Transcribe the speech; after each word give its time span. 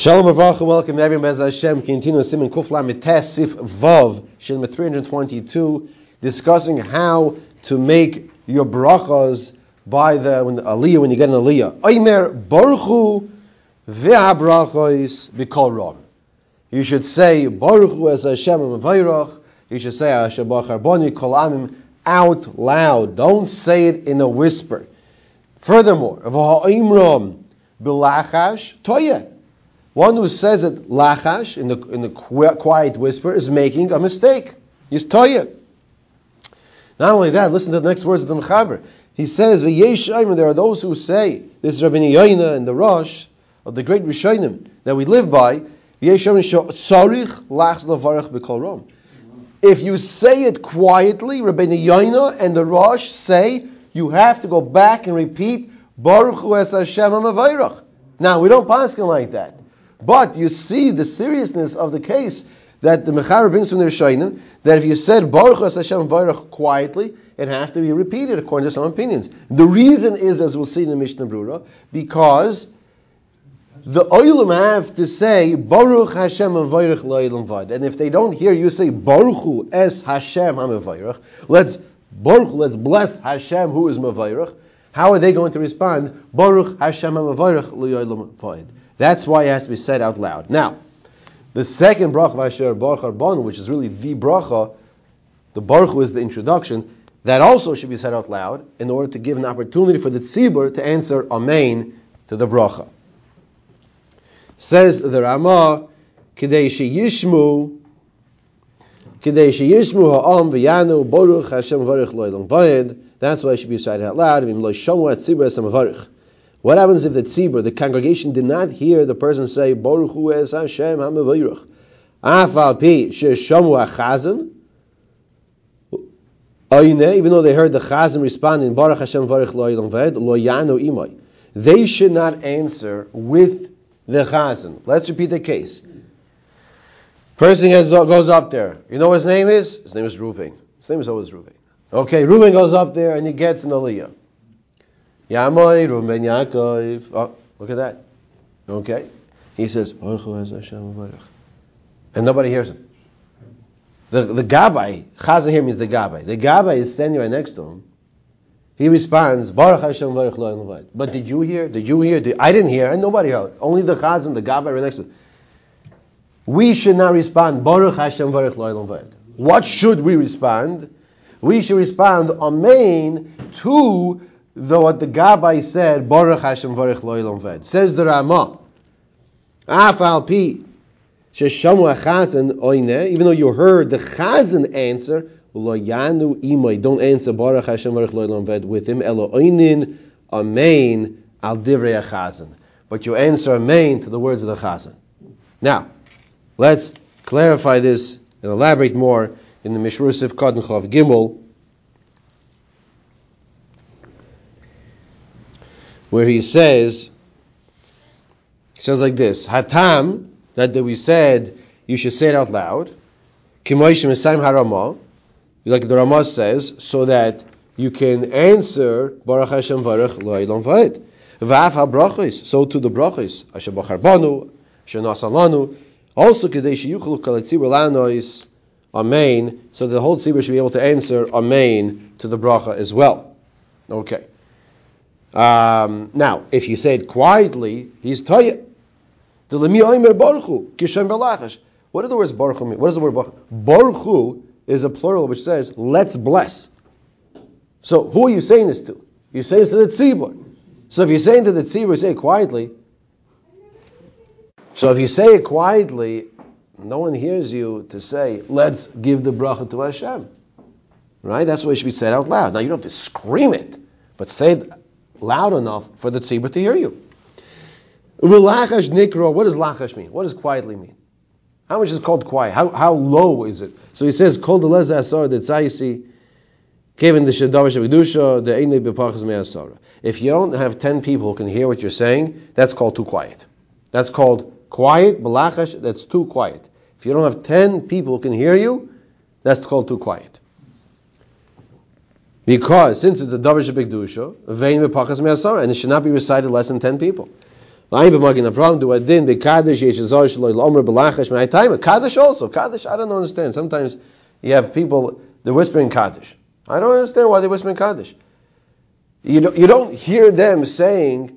Shalom 0.00 0.34
Avracha, 0.34 0.66
welcome 0.66 0.98
everyone. 0.98 1.24
Bez 1.24 1.40
Hashem, 1.40 1.82
continue 1.82 2.22
Simon 2.22 2.48
Kufla 2.48 2.82
Mites 2.82 3.28
Sif 3.28 3.54
Vav, 3.54 4.26
Shem 4.38 4.66
322, 4.66 5.90
discussing 6.22 6.78
how 6.78 7.36
to 7.64 7.76
make 7.76 8.30
your 8.46 8.64
brachas 8.64 9.52
by 9.86 10.16
the 10.16 10.42
when 10.42 10.56
aliyah 10.56 11.02
when 11.02 11.10
you 11.10 11.18
get 11.18 11.28
an 11.28 11.34
aliyah. 11.34 11.80
Oimer 11.80 12.48
Baruchu 12.48 13.28
Ve'abrachos 13.90 15.28
B'Kol 15.32 15.76
Ram. 15.76 16.02
You 16.70 16.82
should 16.82 17.04
say 17.04 17.48
Baruchu 17.48 18.10
as 18.10 18.22
Hashem 18.22 18.58
Mavayrach. 18.58 19.38
You 19.68 19.78
should 19.78 19.92
say 19.92 20.08
Hashem 20.08 20.48
Bachar 20.48 20.82
Boni 20.82 21.10
Kol 21.10 21.34
Amim 21.34 21.74
out 22.06 22.58
loud. 22.58 23.16
Don't 23.16 23.50
say 23.50 23.88
it 23.88 24.08
in 24.08 24.18
a 24.22 24.28
whisper. 24.28 24.86
Furthermore, 25.58 26.20
V'Ha'imram 26.20 27.42
B'Lachash 27.82 28.78
Toyeh. 28.82 29.30
One 29.92 30.16
who 30.16 30.28
says 30.28 30.62
it 30.64 30.88
lachash 30.88 31.58
in 31.58 31.68
the 31.68 31.76
in 31.88 32.02
the 32.02 32.08
quiet 32.10 32.96
whisper 32.96 33.32
is 33.32 33.50
making 33.50 33.90
a 33.92 33.98
mistake. 33.98 34.54
He's 34.88 35.04
toya. 35.04 35.52
Not 36.98 37.14
only 37.14 37.30
that, 37.30 37.50
listen 37.50 37.72
to 37.72 37.80
the 37.80 37.88
next 37.88 38.04
words 38.04 38.22
of 38.22 38.28
the 38.28 38.36
Mechaber. 38.36 38.82
He 39.14 39.26
says, 39.26 39.62
"V'yesh 39.62 40.36
There 40.36 40.46
are 40.46 40.54
those 40.54 40.80
who 40.82 40.94
say 40.94 41.42
this 41.60 41.74
is 41.76 41.82
Rabbi 41.82 41.96
Yoina 41.96 42.54
and 42.54 42.68
the 42.68 42.74
Rosh 42.74 43.26
of 43.66 43.74
the 43.74 43.82
great 43.82 44.06
Rishonim 44.06 44.68
that 44.84 44.94
we 44.94 45.04
live 45.04 45.30
by. 45.30 45.62
If 46.02 46.26
you 49.82 49.96
say 49.98 50.44
it 50.44 50.62
quietly, 50.62 51.42
Rabbi 51.42 51.66
Yoina 51.66 52.40
and 52.40 52.56
the 52.56 52.64
Rosh 52.64 53.08
say 53.08 53.66
you 53.92 54.10
have 54.10 54.40
to 54.42 54.48
go 54.48 54.60
back 54.60 55.06
and 55.06 55.16
repeat 55.16 55.70
Baruch 55.98 56.36
Hu 56.36 56.56
Es 56.56 56.70
Hashem 56.70 57.12
Now 58.18 58.40
we 58.40 58.48
don't 58.48 58.68
pass 58.68 58.96
like 58.96 59.32
that. 59.32 59.59
But 60.02 60.36
you 60.36 60.48
see 60.48 60.90
the 60.90 61.04
seriousness 61.04 61.74
of 61.74 61.92
the 61.92 62.00
case 62.00 62.44
that 62.80 63.04
the 63.04 63.12
Mechaber 63.12 63.50
brings 63.50 63.70
from 63.70 63.78
the 63.78 63.84
Rishonim, 63.84 64.40
that 64.62 64.78
if 64.78 64.84
you 64.84 64.94
said 64.94 65.30
Baruch 65.30 65.58
Hashem 65.58 66.08
Vayrach 66.08 66.50
quietly, 66.50 67.14
it 67.36 67.48
has 67.48 67.70
to 67.72 67.80
be 67.80 67.92
repeated 67.92 68.38
according 68.38 68.66
to 68.66 68.70
some 68.70 68.84
opinions. 68.84 69.30
The 69.50 69.66
reason 69.66 70.16
is, 70.16 70.40
as 70.40 70.56
we'll 70.56 70.66
see 70.66 70.82
in 70.82 70.90
the 70.90 70.96
Mishnah 70.96 71.26
Brura, 71.26 71.62
because 71.92 72.68
the 73.84 74.04
Oilam 74.04 74.54
have 74.54 74.94
to 74.96 75.06
say 75.06 75.54
Baruch 75.54 76.12
Hashem 76.12 76.52
Vayrach 76.52 76.98
Lo'ilam 76.98 77.46
Vad. 77.46 77.70
And 77.70 77.84
if 77.84 77.96
they 77.96 78.10
don't 78.10 78.32
hear 78.32 78.52
you 78.52 78.68
say 78.68 78.90
Baruch 78.90 79.68
Es 79.72 80.02
Hashem 80.02 80.56
HaMevayrach, 80.56 81.18
let's 81.48 81.78
Baruch, 82.12 82.52
let's 82.52 82.76
bless 82.76 83.18
Hashem 83.20 83.70
who 83.70 83.88
is 83.88 83.98
Mevayrach, 83.98 84.54
how 84.92 85.12
are 85.12 85.18
they 85.18 85.32
going 85.32 85.52
to 85.52 85.60
respond? 85.60 86.28
Baruch 86.34 86.78
Hashem 86.78 87.14
HaMevayrach 87.14 87.70
Lo'ilam 87.70 88.32
Vad. 88.34 88.66
That's 89.00 89.26
why 89.26 89.44
it 89.44 89.48
has 89.48 89.62
to 89.62 89.70
be 89.70 89.76
said 89.76 90.02
out 90.02 90.18
loud. 90.18 90.50
Now, 90.50 90.76
the 91.54 91.64
second 91.64 92.12
bracha 92.12 92.34
of 92.34 92.40
Asher 92.40 92.74
Baruch 92.74 93.00
Arbanu, 93.00 93.42
which 93.42 93.58
is 93.58 93.70
really 93.70 93.88
the 93.88 94.14
bracha, 94.14 94.74
the 95.54 95.62
Baruch 95.62 95.96
is 96.02 96.12
the 96.12 96.20
introduction, 96.20 96.94
that 97.24 97.40
also 97.40 97.74
should 97.74 97.88
be 97.88 97.96
said 97.96 98.12
out 98.12 98.28
loud 98.28 98.66
in 98.78 98.90
order 98.90 99.10
to 99.12 99.18
give 99.18 99.38
an 99.38 99.46
opportunity 99.46 99.98
for 99.98 100.10
the 100.10 100.20
tzibur 100.20 100.74
to 100.74 100.86
answer 100.86 101.26
Amen 101.30 101.98
to 102.26 102.36
the 102.36 102.46
bracha. 102.46 102.90
Says 104.58 105.00
the 105.00 105.22
Ramah, 105.22 105.88
Kidei 106.36 106.66
Yishmu, 106.66 107.78
Kidei 109.22 109.48
Yishmu 109.48 110.12
Ha'am 110.12 110.50
V'yanu 110.50 111.08
Baruch 111.10 111.48
Hashem 111.48 111.78
Varich 111.78 112.12
Lo'elam 112.12 112.46
Vayed. 112.46 112.98
That's 113.18 113.44
why 113.44 113.52
it 113.52 113.60
should 113.60 113.70
be 113.70 113.78
said 113.78 114.02
out 114.02 114.16
loud. 114.16 114.42
V'im 114.42 114.60
Lo 114.60 114.72
Shomu 114.72 115.10
At 115.10 115.20
Tzibur 115.20 115.46
Esam 115.46 115.72
Varich. 115.72 116.06
What 116.62 116.76
happens 116.78 117.04
if 117.04 117.12
the 117.14 117.22
tzibur, 117.22 117.64
the 117.64 117.72
congregation, 117.72 118.32
did 118.32 118.44
not 118.44 118.70
hear 118.70 119.06
the 119.06 119.14
person 119.14 119.46
say 119.46 119.72
Baruch 119.72 120.12
Hu 120.12 120.32
Es 120.32 120.52
Hashem 120.52 120.98
Hamavayrach? 120.98 121.66
Afal 122.22 122.78
pi 122.78 123.08
sheshamu 123.10 123.86
achazan. 123.86 124.50
Even 126.72 127.30
though 127.32 127.42
they 127.42 127.54
heard 127.54 127.72
the 127.72 127.78
chazan 127.78 128.20
responding 128.22 128.74
Baruch 128.74 128.98
Hashem 128.98 129.26
Varich 129.26 129.54
Lo 129.54 129.88
Ved 129.88 130.16
Lo 130.16 130.36
Yanu 130.38 130.78
Imay, 130.80 131.18
they 131.54 131.86
should 131.86 132.12
not 132.12 132.44
answer 132.44 133.08
with 133.12 133.74
the 134.06 134.24
chazan. 134.24 134.80
Let's 134.84 135.08
repeat 135.08 135.30
the 135.30 135.40
case. 135.40 135.82
Person 137.38 137.70
goes 137.70 138.28
up 138.28 138.50
there. 138.50 138.76
You 138.90 138.98
know 138.98 139.08
what 139.08 139.14
his 139.14 139.26
name 139.26 139.48
is? 139.48 139.76
His 139.76 139.94
name 139.94 140.04
is 140.04 140.18
Ruvain. 140.18 140.52
His 140.78 140.90
name 140.90 141.00
is 141.00 141.08
always 141.08 141.30
Ruvain. 141.30 141.54
Okay, 141.90 142.24
Ruvain 142.24 142.52
goes 142.52 142.74
up 142.74 142.92
there 142.92 143.16
and 143.16 143.26
he 143.26 143.32
gets 143.32 143.64
an 143.64 143.70
aliyah. 143.70 144.12
Yamoy 145.30 145.88
Ruben 145.88 146.22
Yaakov. 146.22 147.10
Oh, 147.14 147.34
look 147.58 147.70
at 147.70 147.76
that. 147.76 148.02
Okay. 148.68 149.08
He 149.56 149.68
says, 149.68 149.92
and 149.92 152.26
nobody 152.26 152.48
hears 152.48 152.70
him. 152.70 152.88
The, 154.10 154.22
the 154.22 154.42
Gabbai, 154.42 155.04
Chazan 155.18 155.50
here 155.50 155.62
means 155.62 155.78
the 155.78 155.86
Gabbai. 155.86 156.26
The 156.26 156.36
Gabbai 156.36 156.78
is 156.78 156.92
standing 156.92 157.20
right 157.20 157.30
next 157.30 157.52
to 157.52 157.62
him. 157.62 157.84
He 158.76 158.88
responds, 158.88 159.50
Baruch 159.50 159.82
Hashem 159.82 160.14
Baruch 160.14 160.38
Lo 160.38 160.84
But 160.94 161.12
did 161.12 161.28
you 161.28 161.42
hear? 161.42 161.68
Did 161.68 161.86
you 161.86 162.00
hear? 162.00 162.20
Did, 162.20 162.36
I 162.40 162.50
didn't 162.50 162.70
hear, 162.70 162.90
and 162.90 163.00
nobody 163.00 163.30
heard. 163.30 163.52
Only 163.60 163.82
the 163.82 163.94
Chazan, 163.94 164.34
the 164.34 164.42
Gabbai 164.42 164.74
right 164.74 164.82
next 164.82 164.96
to 164.96 165.02
him. 165.02 165.14
We 166.46 166.74
should 166.74 166.96
not 166.96 167.12
respond, 167.12 167.62
Baruch 167.62 167.96
Hashem 167.96 168.32
Baruch 168.32 168.56
Lo 168.56 169.04
What 169.36 169.64
should 169.64 170.00
we 170.00 170.16
respond? 170.16 170.92
We 171.40 171.62
should 171.62 171.76
respond, 171.76 172.30
Amen, 172.30 173.32
to 173.56 174.20
the 174.60 174.78
what 174.78 175.00
the 175.00 175.06
Gabbai 175.06 175.64
said, 175.64 176.08
Baruch 176.08 176.40
Hashem 176.40 176.74
Baruch 176.74 176.98
Loilam 176.98 177.40
Ved. 177.40 177.64
Says 177.64 177.94
the 177.94 178.04
Ramah, 178.04 178.58
Af 179.66 180.00
al 180.02 180.22
pi 180.22 180.58
sheshamu 181.34 182.58
oine, 182.58 183.08
even 183.08 183.24
though 183.24 183.30
you 183.30 183.52
heard 183.52 183.88
the 183.88 183.96
chazan 183.96 184.74
answer, 184.74 185.30
lo 185.54 185.78
yanu 185.78 186.36
imay, 186.42 186.80
don't 186.80 187.00
answer 187.00 187.32
Baruch 187.32 187.64
Hashem 187.64 187.94
Baruch 187.94 188.10
Loilam 188.10 188.44
Ved 188.44 188.66
with 188.66 188.86
him, 188.86 189.00
elo 189.00 189.30
oinin 189.30 189.96
amein 190.30 191.16
al 191.42 191.56
divrei 191.56 191.98
achazan. 191.98 192.54
But 192.90 193.06
you 193.06 193.16
answer 193.16 193.56
amein 193.56 194.04
to 194.04 194.10
the 194.10 194.20
words 194.20 194.42
of 194.42 194.48
the 194.48 194.56
chazan. 194.56 194.94
Now, 195.62 195.88
let's 196.58 196.92
clarify 197.24 197.78
this 197.78 198.18
and 198.42 198.52
elaborate 198.52 198.94
more 198.94 199.30
in 199.64 199.72
the 199.72 199.80
Mishmur 199.80 200.14
Sif 200.14 200.34
Kadnchov 200.34 200.90
Gimel, 200.90 201.38
where 206.10 206.26
he 206.26 206.42
says, 206.42 207.10
he 208.74 208.82
says 208.82 209.00
like 209.00 209.16
this, 209.16 209.46
Hatam, 209.46 210.28
that, 210.54 210.74
we 210.74 210.96
said 210.96 211.56
you 211.86 211.96
should 211.96 212.12
say 212.12 212.28
it 212.28 212.34
out 212.34 212.50
loud, 212.50 212.90
like 215.64 215.88
the 215.88 215.96
Ramah 215.96 216.24
says, 216.24 216.74
so 216.78 217.04
that 217.06 217.44
you 217.76 217.90
can 217.90 218.32
answer 218.32 219.10
Baruch 219.24 219.48
Hashem 219.48 219.82
Baruch 219.82 220.12
Lo'ilam 220.12 220.62
Va'ed. 220.62 221.02
V'af 221.40 221.72
ha-brachos, 221.72 222.44
so 222.44 222.66
to 222.66 222.78
the 222.80 222.90
brachos, 222.90 223.44
Asher 223.54 223.72
Bachar 223.72 224.00
Banu, 224.00 224.50
Asher 224.86 224.98
also 226.16 226.48
Kadei 226.48 226.72
Sheyuchlu 226.72 227.18
Kaletzibur 227.20 227.68
Lanois, 227.70 228.46
Amen, 228.92 229.68
so 229.72 229.86
the 229.86 230.00
whole 230.00 230.16
tzibur 230.16 230.42
should 230.42 230.52
be 230.52 230.58
able 230.58 230.70
to 230.70 230.82
answer 230.82 231.28
Amen 231.32 232.12
to 232.18 232.26
the 232.28 232.36
bracha 232.36 232.76
as 232.76 232.92
well. 232.92 233.36
Okay. 233.88 234.24
Um, 235.34 236.10
now, 236.12 236.44
if 236.50 236.68
you 236.68 236.76
say 236.76 236.94
it 236.94 237.06
quietly, 237.06 237.90
he's 238.02 238.22
toya. 238.22 238.64
What 239.48 239.64
are 242.04 242.08
the 242.08 242.16
words 242.16 242.32
baruch 242.32 242.60
mean? 242.60 242.78
What 242.78 242.88
does 242.88 242.94
the 242.94 243.00
word 243.00 243.14
baruch? 243.14 243.34
Baruch 243.50 244.38
is 244.66 244.84
a 244.84 244.90
plural 244.90 245.28
which 245.28 245.42
says, 245.42 245.76
let's 245.76 246.16
bless. 246.16 246.68
So 247.82 248.10
who 248.10 248.26
are 248.26 248.30
you 248.30 248.40
saying 248.40 248.68
this 248.68 248.80
to? 248.82 249.04
You're 249.32 249.44
saying 249.44 249.62
this 249.62 249.70
to 249.70 249.76
the 249.76 249.86
tzibur. 249.86 250.44
So 250.88 251.02
if 251.02 251.10
you're 251.10 251.18
saying 251.18 251.44
to 251.44 251.52
the 251.52 251.62
tzibur, 251.62 251.98
say 251.98 252.10
it 252.10 252.16
quietly. 252.16 252.70
So 254.74 254.92
if 254.92 254.98
you 254.98 255.08
say 255.08 255.36
it 255.36 255.44
quietly, 255.44 256.26
no 256.78 256.98
one 256.98 257.14
hears 257.14 257.52
you 257.52 257.86
to 257.90 258.00
say, 258.00 258.42
let's 258.48 258.86
give 258.86 259.22
the 259.22 259.32
bracha 259.32 259.70
to 259.70 259.80
Hashem. 259.80 260.28
Right? 261.22 261.44
That's 261.44 261.64
what 261.64 261.72
it 261.72 261.76
should 261.76 261.84
be 261.84 261.90
said 261.90 262.12
out 262.12 262.28
loud. 262.28 262.52
Now 262.52 262.60
you 262.60 262.68
don't 262.68 262.78
have 262.78 262.90
to 262.90 262.96
scream 262.96 263.52
it, 263.52 263.78
but 264.16 264.28
say 264.28 264.52
it 264.52 264.70
loud 265.20 265.52
enough 265.54 265.88
for 265.96 266.10
the 266.10 266.20
tzibur 266.20 266.50
to 266.50 266.60
hear 266.60 266.74
you. 266.74 267.02
Lachash 268.20 268.90
nikro, 268.90 269.32
what 269.32 269.44
does 269.44 269.56
lachash 269.56 269.96
mean? 269.96 270.12
What 270.12 270.24
does 270.24 270.34
quietly 270.34 270.76
mean? 270.76 270.96
How 271.68 271.78
much 271.78 271.90
is 271.90 271.98
called 272.00 272.24
quiet? 272.24 272.52
How, 272.52 272.68
how 272.70 272.92
low 272.92 273.44
is 273.44 273.62
it? 273.62 273.72
So 273.92 274.04
he 274.04 274.12
says, 274.12 274.36
Kol 274.36 274.60
deleza 274.60 274.98
asar 274.98 275.28
the 275.28 275.38
tzayisi, 275.38 276.04
Kevin 276.96 277.24
the 277.24 277.30
shadavar 277.30 277.70
shabidusha, 277.70 278.44
the 278.44 278.50
einle 278.50 278.80
bepachas 278.80 279.22
me'asara. 279.22 279.78
If 280.02 280.20
you 280.20 280.32
don't 280.32 280.52
have 280.52 280.80
ten 280.80 281.00
people 281.00 281.28
who 281.30 281.36
can 281.36 281.48
hear 281.48 281.68
what 281.68 281.80
you're 281.80 281.90
saying, 281.90 282.48
that's 282.54 282.72
called 282.72 282.96
too 282.96 283.04
quiet. 283.04 283.46
That's 283.92 284.10
called 284.10 284.66
quiet, 284.68 285.22
balachash, 285.22 285.80
that's 285.80 286.04
too 286.04 286.24
quiet. 286.26 286.68
If 286.98 287.06
you 287.06 287.12
don't 287.12 287.22
have 287.22 287.44
ten 287.44 287.82
people 287.82 288.16
who 288.16 288.22
can 288.22 288.32
hear 288.32 288.56
you, 288.56 288.92
that's 289.42 289.64
called 289.64 289.86
too 289.86 289.98
quiet. 289.98 290.39
Because 292.46 293.00
since 293.00 293.20
it's 293.20 293.32
a 293.32 293.38
davar 293.38 293.68
shebekdusha, 293.68 294.36
vein 294.48 294.80
bepachas 294.80 295.20
me'asara, 295.20 295.62
and 295.62 295.70
it 295.70 295.74
should 295.74 295.90
not 295.90 296.02
be 296.02 296.10
recited 296.10 296.50
less 296.50 296.68
than 296.68 296.80
ten 296.80 296.98
people. 296.98 297.28
Line 297.90 298.12
b'magin 298.12 298.50
Avram 298.50 298.80
do 298.80 298.92
adin 298.92 299.26
b'kadosh 299.26 299.82
yesh 299.82 299.98
azar 299.98 300.24
shelo 300.24 300.54
l'omer 300.54 300.82
b'lachash 300.82 301.30
my 301.30 301.46
time 301.46 301.76
Kaddish 301.78 302.16
also. 302.16 302.48
Kaddish 302.48 302.86
I 302.86 302.96
don't 302.96 303.10
understand. 303.10 303.54
Sometimes 303.54 303.96
you 304.42 304.52
have 304.52 304.72
people 304.72 305.20
they're 305.42 305.54
whispering 305.54 305.90
Kaddish 305.90 306.36
I 306.68 306.80
don't 306.80 306.92
understand 306.92 307.28
why 307.28 307.40
they're 307.40 307.50
whispering 307.50 307.76
Kaddish 307.76 308.14
you 309.22 309.40
don't, 309.40 309.58
you 309.58 309.66
don't 309.66 309.94
hear 309.94 310.30
them 310.30 310.64
saying 310.64 311.36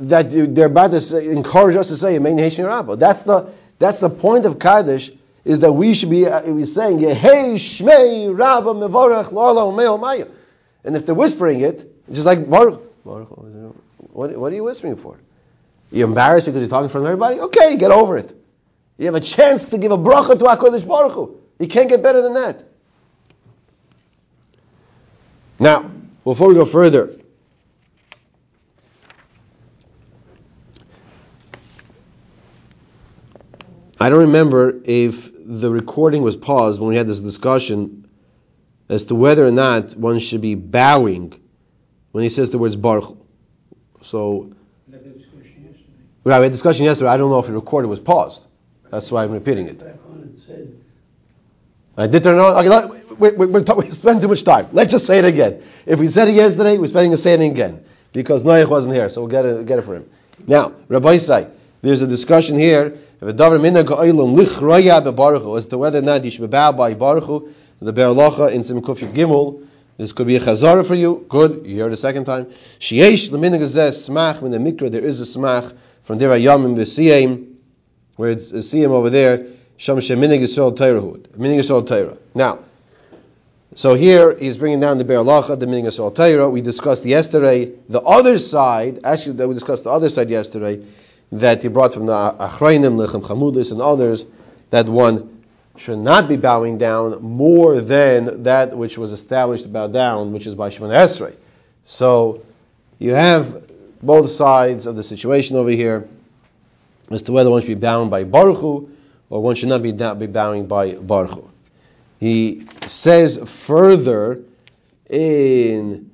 that 0.00 0.30
they're 0.30 0.66
about 0.66 0.92
to 0.92 1.00
say, 1.00 1.28
encourage 1.28 1.76
us 1.76 1.88
to 1.88 1.96
say 1.96 2.16
Amen 2.16 2.38
Hashem 2.38 2.64
Rabba. 2.64 2.96
That's 2.96 3.22
the 3.22 3.50
that's 3.78 4.00
the 4.00 4.10
point 4.10 4.46
of 4.46 4.58
Kaddish 4.58 5.10
is 5.44 5.60
that 5.60 5.72
we 5.72 5.94
should 5.94 6.10
be, 6.10 6.26
uh, 6.26 6.42
be 6.42 6.66
saying 6.66 7.00
Hey 7.00 7.54
Shmei 7.54 8.36
Rabba 8.36 8.74
Mevorach 8.74 9.32
Lala 9.32 9.72
Umeo 9.72 9.98
Maya. 9.98 10.26
And 10.84 10.96
if 10.96 11.06
they're 11.06 11.14
whispering 11.14 11.60
it, 11.60 11.88
just 12.10 12.26
like 12.26 12.48
Baruch, 12.48 12.82
Baruch 13.04 13.28
what, 14.12 14.36
what 14.36 14.52
are 14.52 14.54
you 14.54 14.64
whispering 14.64 14.96
for? 14.96 15.18
You're 15.90 16.08
embarrassed 16.08 16.46
because 16.46 16.60
you're 16.60 16.68
talking 16.68 16.84
in 16.84 16.90
front 16.90 17.06
of 17.06 17.12
everybody? 17.12 17.40
Okay, 17.40 17.76
get 17.76 17.90
over 17.90 18.16
it. 18.16 18.34
You 18.98 19.06
have 19.06 19.14
a 19.14 19.20
chance 19.20 19.64
to 19.66 19.78
give 19.78 19.92
a 19.92 19.98
bracha 19.98 20.38
to 20.38 20.44
HaKadosh 20.44 20.86
Baruch 20.86 21.12
Hu. 21.12 21.40
You 21.58 21.68
can't 21.68 21.88
get 21.88 22.02
better 22.02 22.22
than 22.22 22.34
that. 22.34 22.64
Now, 25.58 25.90
before 26.24 26.48
we 26.48 26.54
go 26.54 26.64
further, 26.64 27.18
I 34.00 34.08
don't 34.08 34.20
remember 34.20 34.80
if 34.84 35.31
the 35.44 35.70
recording 35.70 36.22
was 36.22 36.36
paused 36.36 36.80
when 36.80 36.88
we 36.88 36.96
had 36.96 37.06
this 37.06 37.20
discussion 37.20 38.08
as 38.88 39.04
to 39.04 39.14
whether 39.14 39.46
or 39.46 39.50
not 39.50 39.96
one 39.96 40.18
should 40.18 40.40
be 40.40 40.54
bowing 40.54 41.32
when 42.12 42.24
he 42.24 42.30
says 42.30 42.50
the 42.50 42.58
words 42.58 42.76
Baruch. 42.76 43.16
So, 44.02 44.52
we 46.24 46.32
had 46.32 46.42
a 46.42 46.50
discussion 46.50 46.84
yesterday. 46.84 47.10
I 47.10 47.16
don't 47.16 47.30
know 47.30 47.38
if 47.38 47.46
the 47.46 47.52
recording 47.52 47.90
was 47.90 48.00
paused. 48.00 48.46
That's 48.90 49.10
why 49.10 49.24
I'm 49.24 49.32
repeating 49.32 49.66
it. 49.68 49.82
I 51.96 52.06
did 52.06 52.22
turn 52.22 52.38
on. 52.38 52.66
Okay, 52.66 53.04
we, 53.18 53.30
we, 53.30 53.46
we, 53.46 53.60
we 53.60 53.90
spend 53.90 54.22
too 54.22 54.28
much 54.28 54.44
time. 54.44 54.68
Let's 54.72 54.92
just 54.92 55.06
say 55.06 55.18
it 55.18 55.24
again. 55.24 55.62
If 55.86 55.98
we 55.98 56.08
said 56.08 56.28
it 56.28 56.34
yesterday, 56.34 56.78
we're 56.78 56.86
spending 56.86 57.12
a 57.12 57.16
saying 57.16 57.42
again 57.50 57.84
because 58.12 58.44
Noach 58.44 58.68
wasn't 58.68 58.94
here, 58.94 59.08
so 59.08 59.22
we'll 59.22 59.30
get 59.30 59.44
it, 59.44 59.66
get 59.66 59.78
it 59.78 59.82
for 59.82 59.96
him. 59.96 60.08
Now, 60.46 60.72
Rabbi 60.88 61.18
say 61.18 61.48
there's 61.82 62.02
a 62.02 62.06
discussion 62.06 62.58
here 62.58 62.98
if 63.22 63.28
a 63.28 63.32
davar 63.32 63.60
minna 63.60 63.84
ka'olam 63.84 64.34
lichraya 64.36 65.00
bebaruchu 65.00 65.56
as 65.56 65.66
to 65.66 65.78
whether 65.78 66.00
or 66.00 66.02
not 66.02 66.24
you 66.24 66.30
should 66.32 66.50
bow 66.50 66.72
by 66.72 66.92
baruchu, 66.94 67.52
the 67.80 67.92
be'alacha 67.92 68.52
in 68.52 68.62
Simkufit 68.62 69.12
Gimel, 69.12 69.64
this 69.96 70.10
could 70.10 70.26
be 70.26 70.34
a 70.34 70.40
chazara 70.40 70.84
for 70.84 70.96
you. 70.96 71.24
Good, 71.28 71.64
you 71.64 71.76
hear 71.76 71.86
it 71.86 71.92
a 71.92 71.96
second 71.96 72.24
time. 72.24 72.46
Sheyesh 72.80 73.30
leminna 73.30 73.58
gazes 73.58 74.08
smach 74.08 74.42
when 74.42 74.50
the 74.50 74.58
mikra 74.58 74.90
there 74.90 75.04
is 75.04 75.20
a 75.20 75.38
smach 75.38 75.72
from 76.02 76.18
there 76.18 76.30
yamim 76.30 76.76
v'siyim, 76.76 77.54
where 78.16 78.30
it's 78.30 78.50
a 78.50 78.56
siyim 78.56 78.90
over 78.90 79.08
there. 79.08 79.46
Sham 79.76 79.98
sheminig 79.98 80.40
yisrael 80.40 80.76
teirahud, 80.76 81.28
minig 81.38 81.60
yisrael 81.60 81.86
teirah. 81.86 82.18
Now. 82.34 82.58
So 83.76 83.94
here 83.94 84.34
he's 84.34 84.56
bringing 84.56 84.80
down 84.80 84.98
the 84.98 85.04
Be'alacha, 85.04 85.58
the 85.58 86.04
of 86.04 86.14
Torah. 86.14 86.50
We 86.50 86.60
discussed 86.60 87.06
yesterday 87.06 87.72
the 87.88 88.02
other 88.02 88.38
side. 88.38 89.00
Actually, 89.02 89.36
that 89.36 89.48
we 89.48 89.54
discussed 89.54 89.84
the 89.84 89.90
other 89.90 90.10
side 90.10 90.28
yesterday 90.28 90.82
that 91.32 91.62
he 91.62 91.68
brought 91.68 91.94
from 91.94 92.06
the 92.06 92.12
Achrayim, 92.12 92.82
Lechem 92.82 93.22
Chamudis, 93.22 93.72
and 93.72 93.80
others, 93.80 94.26
that 94.70 94.86
one 94.86 95.42
should 95.76 95.98
not 95.98 96.28
be 96.28 96.36
bowing 96.36 96.76
down 96.76 97.22
more 97.22 97.80
than 97.80 98.42
that 98.42 98.76
which 98.76 98.98
was 98.98 99.10
established 99.10 99.64
to 99.64 99.70
bow 99.70 99.86
down, 99.86 100.32
which 100.32 100.46
is 100.46 100.54
by 100.54 100.68
Shemon 100.68 100.90
Esrei. 100.90 101.34
So 101.84 102.42
you 102.98 103.14
have 103.14 103.64
both 104.02 104.30
sides 104.30 104.86
of 104.86 104.94
the 104.96 105.02
situation 105.02 105.56
over 105.56 105.70
here 105.70 106.06
as 107.10 107.22
to 107.22 107.32
whether 107.32 107.50
one 107.50 107.62
should 107.62 107.68
be 107.68 107.74
bound 107.74 108.10
by 108.10 108.24
Baruch 108.24 108.58
Hu, 108.58 108.90
or 109.30 109.42
one 109.42 109.54
should 109.54 109.70
not 109.70 109.82
be, 109.82 109.92
be 109.92 110.26
bowing 110.26 110.66
by 110.66 110.94
Baruch 110.94 111.30
Hu. 111.30 111.50
He 112.20 112.66
says 112.86 113.38
further 113.44 114.40
in 115.08 116.11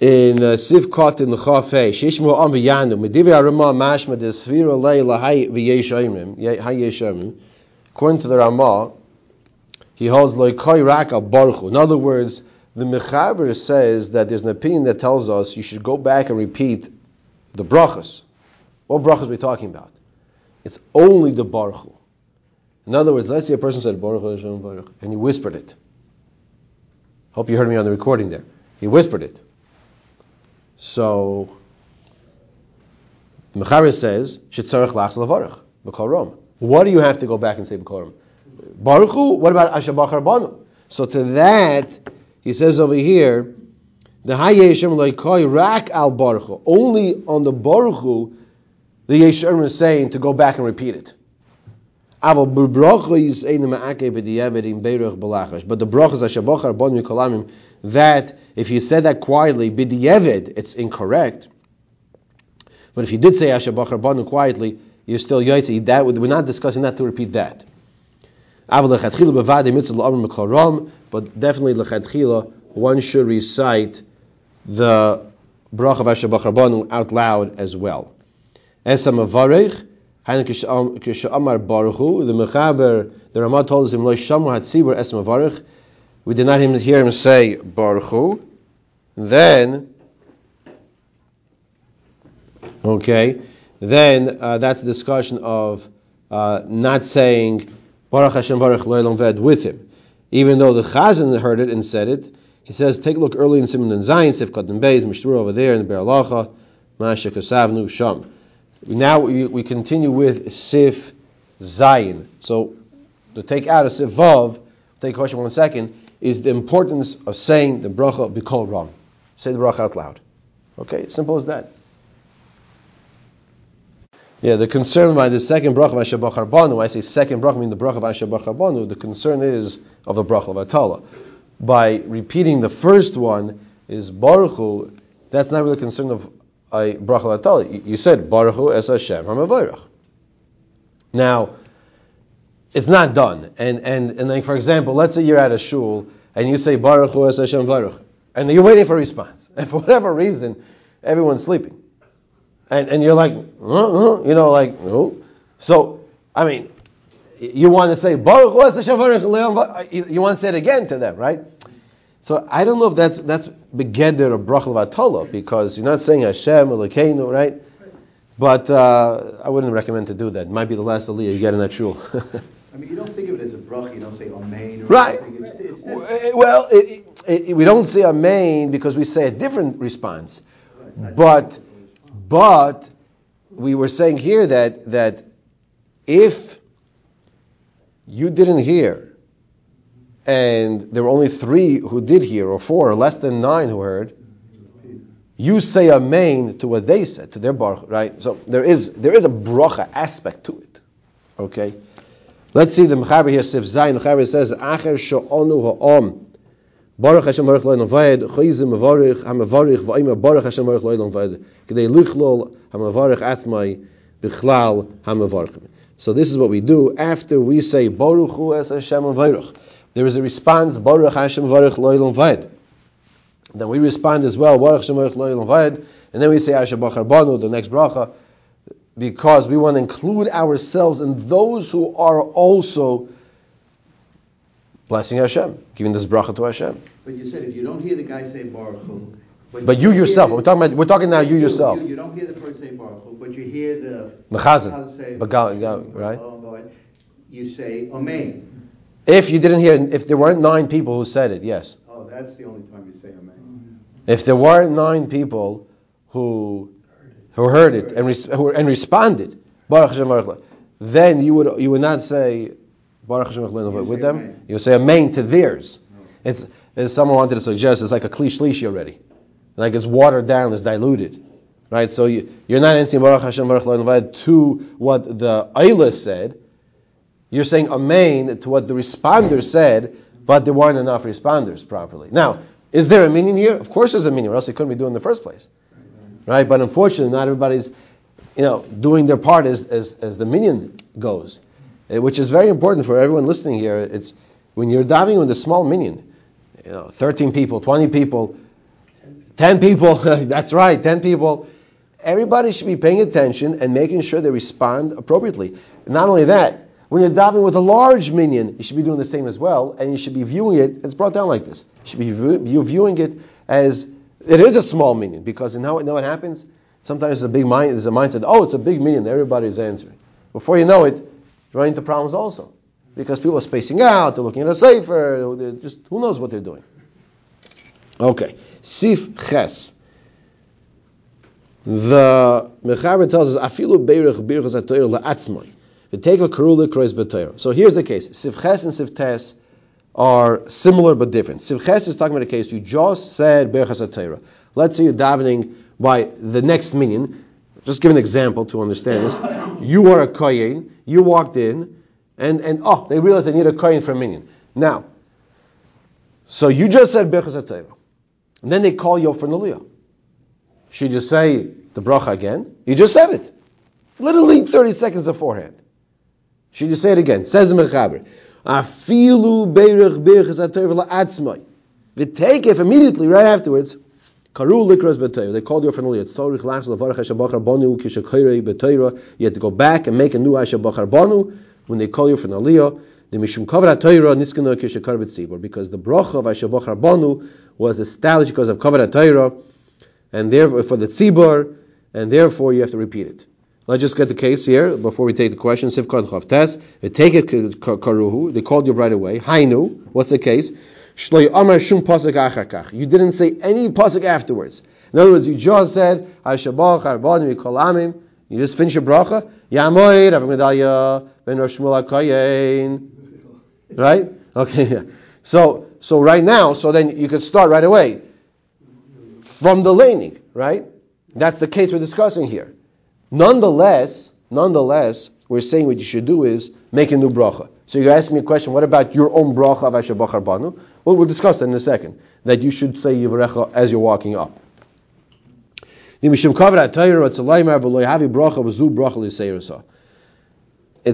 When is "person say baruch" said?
242.34-243.02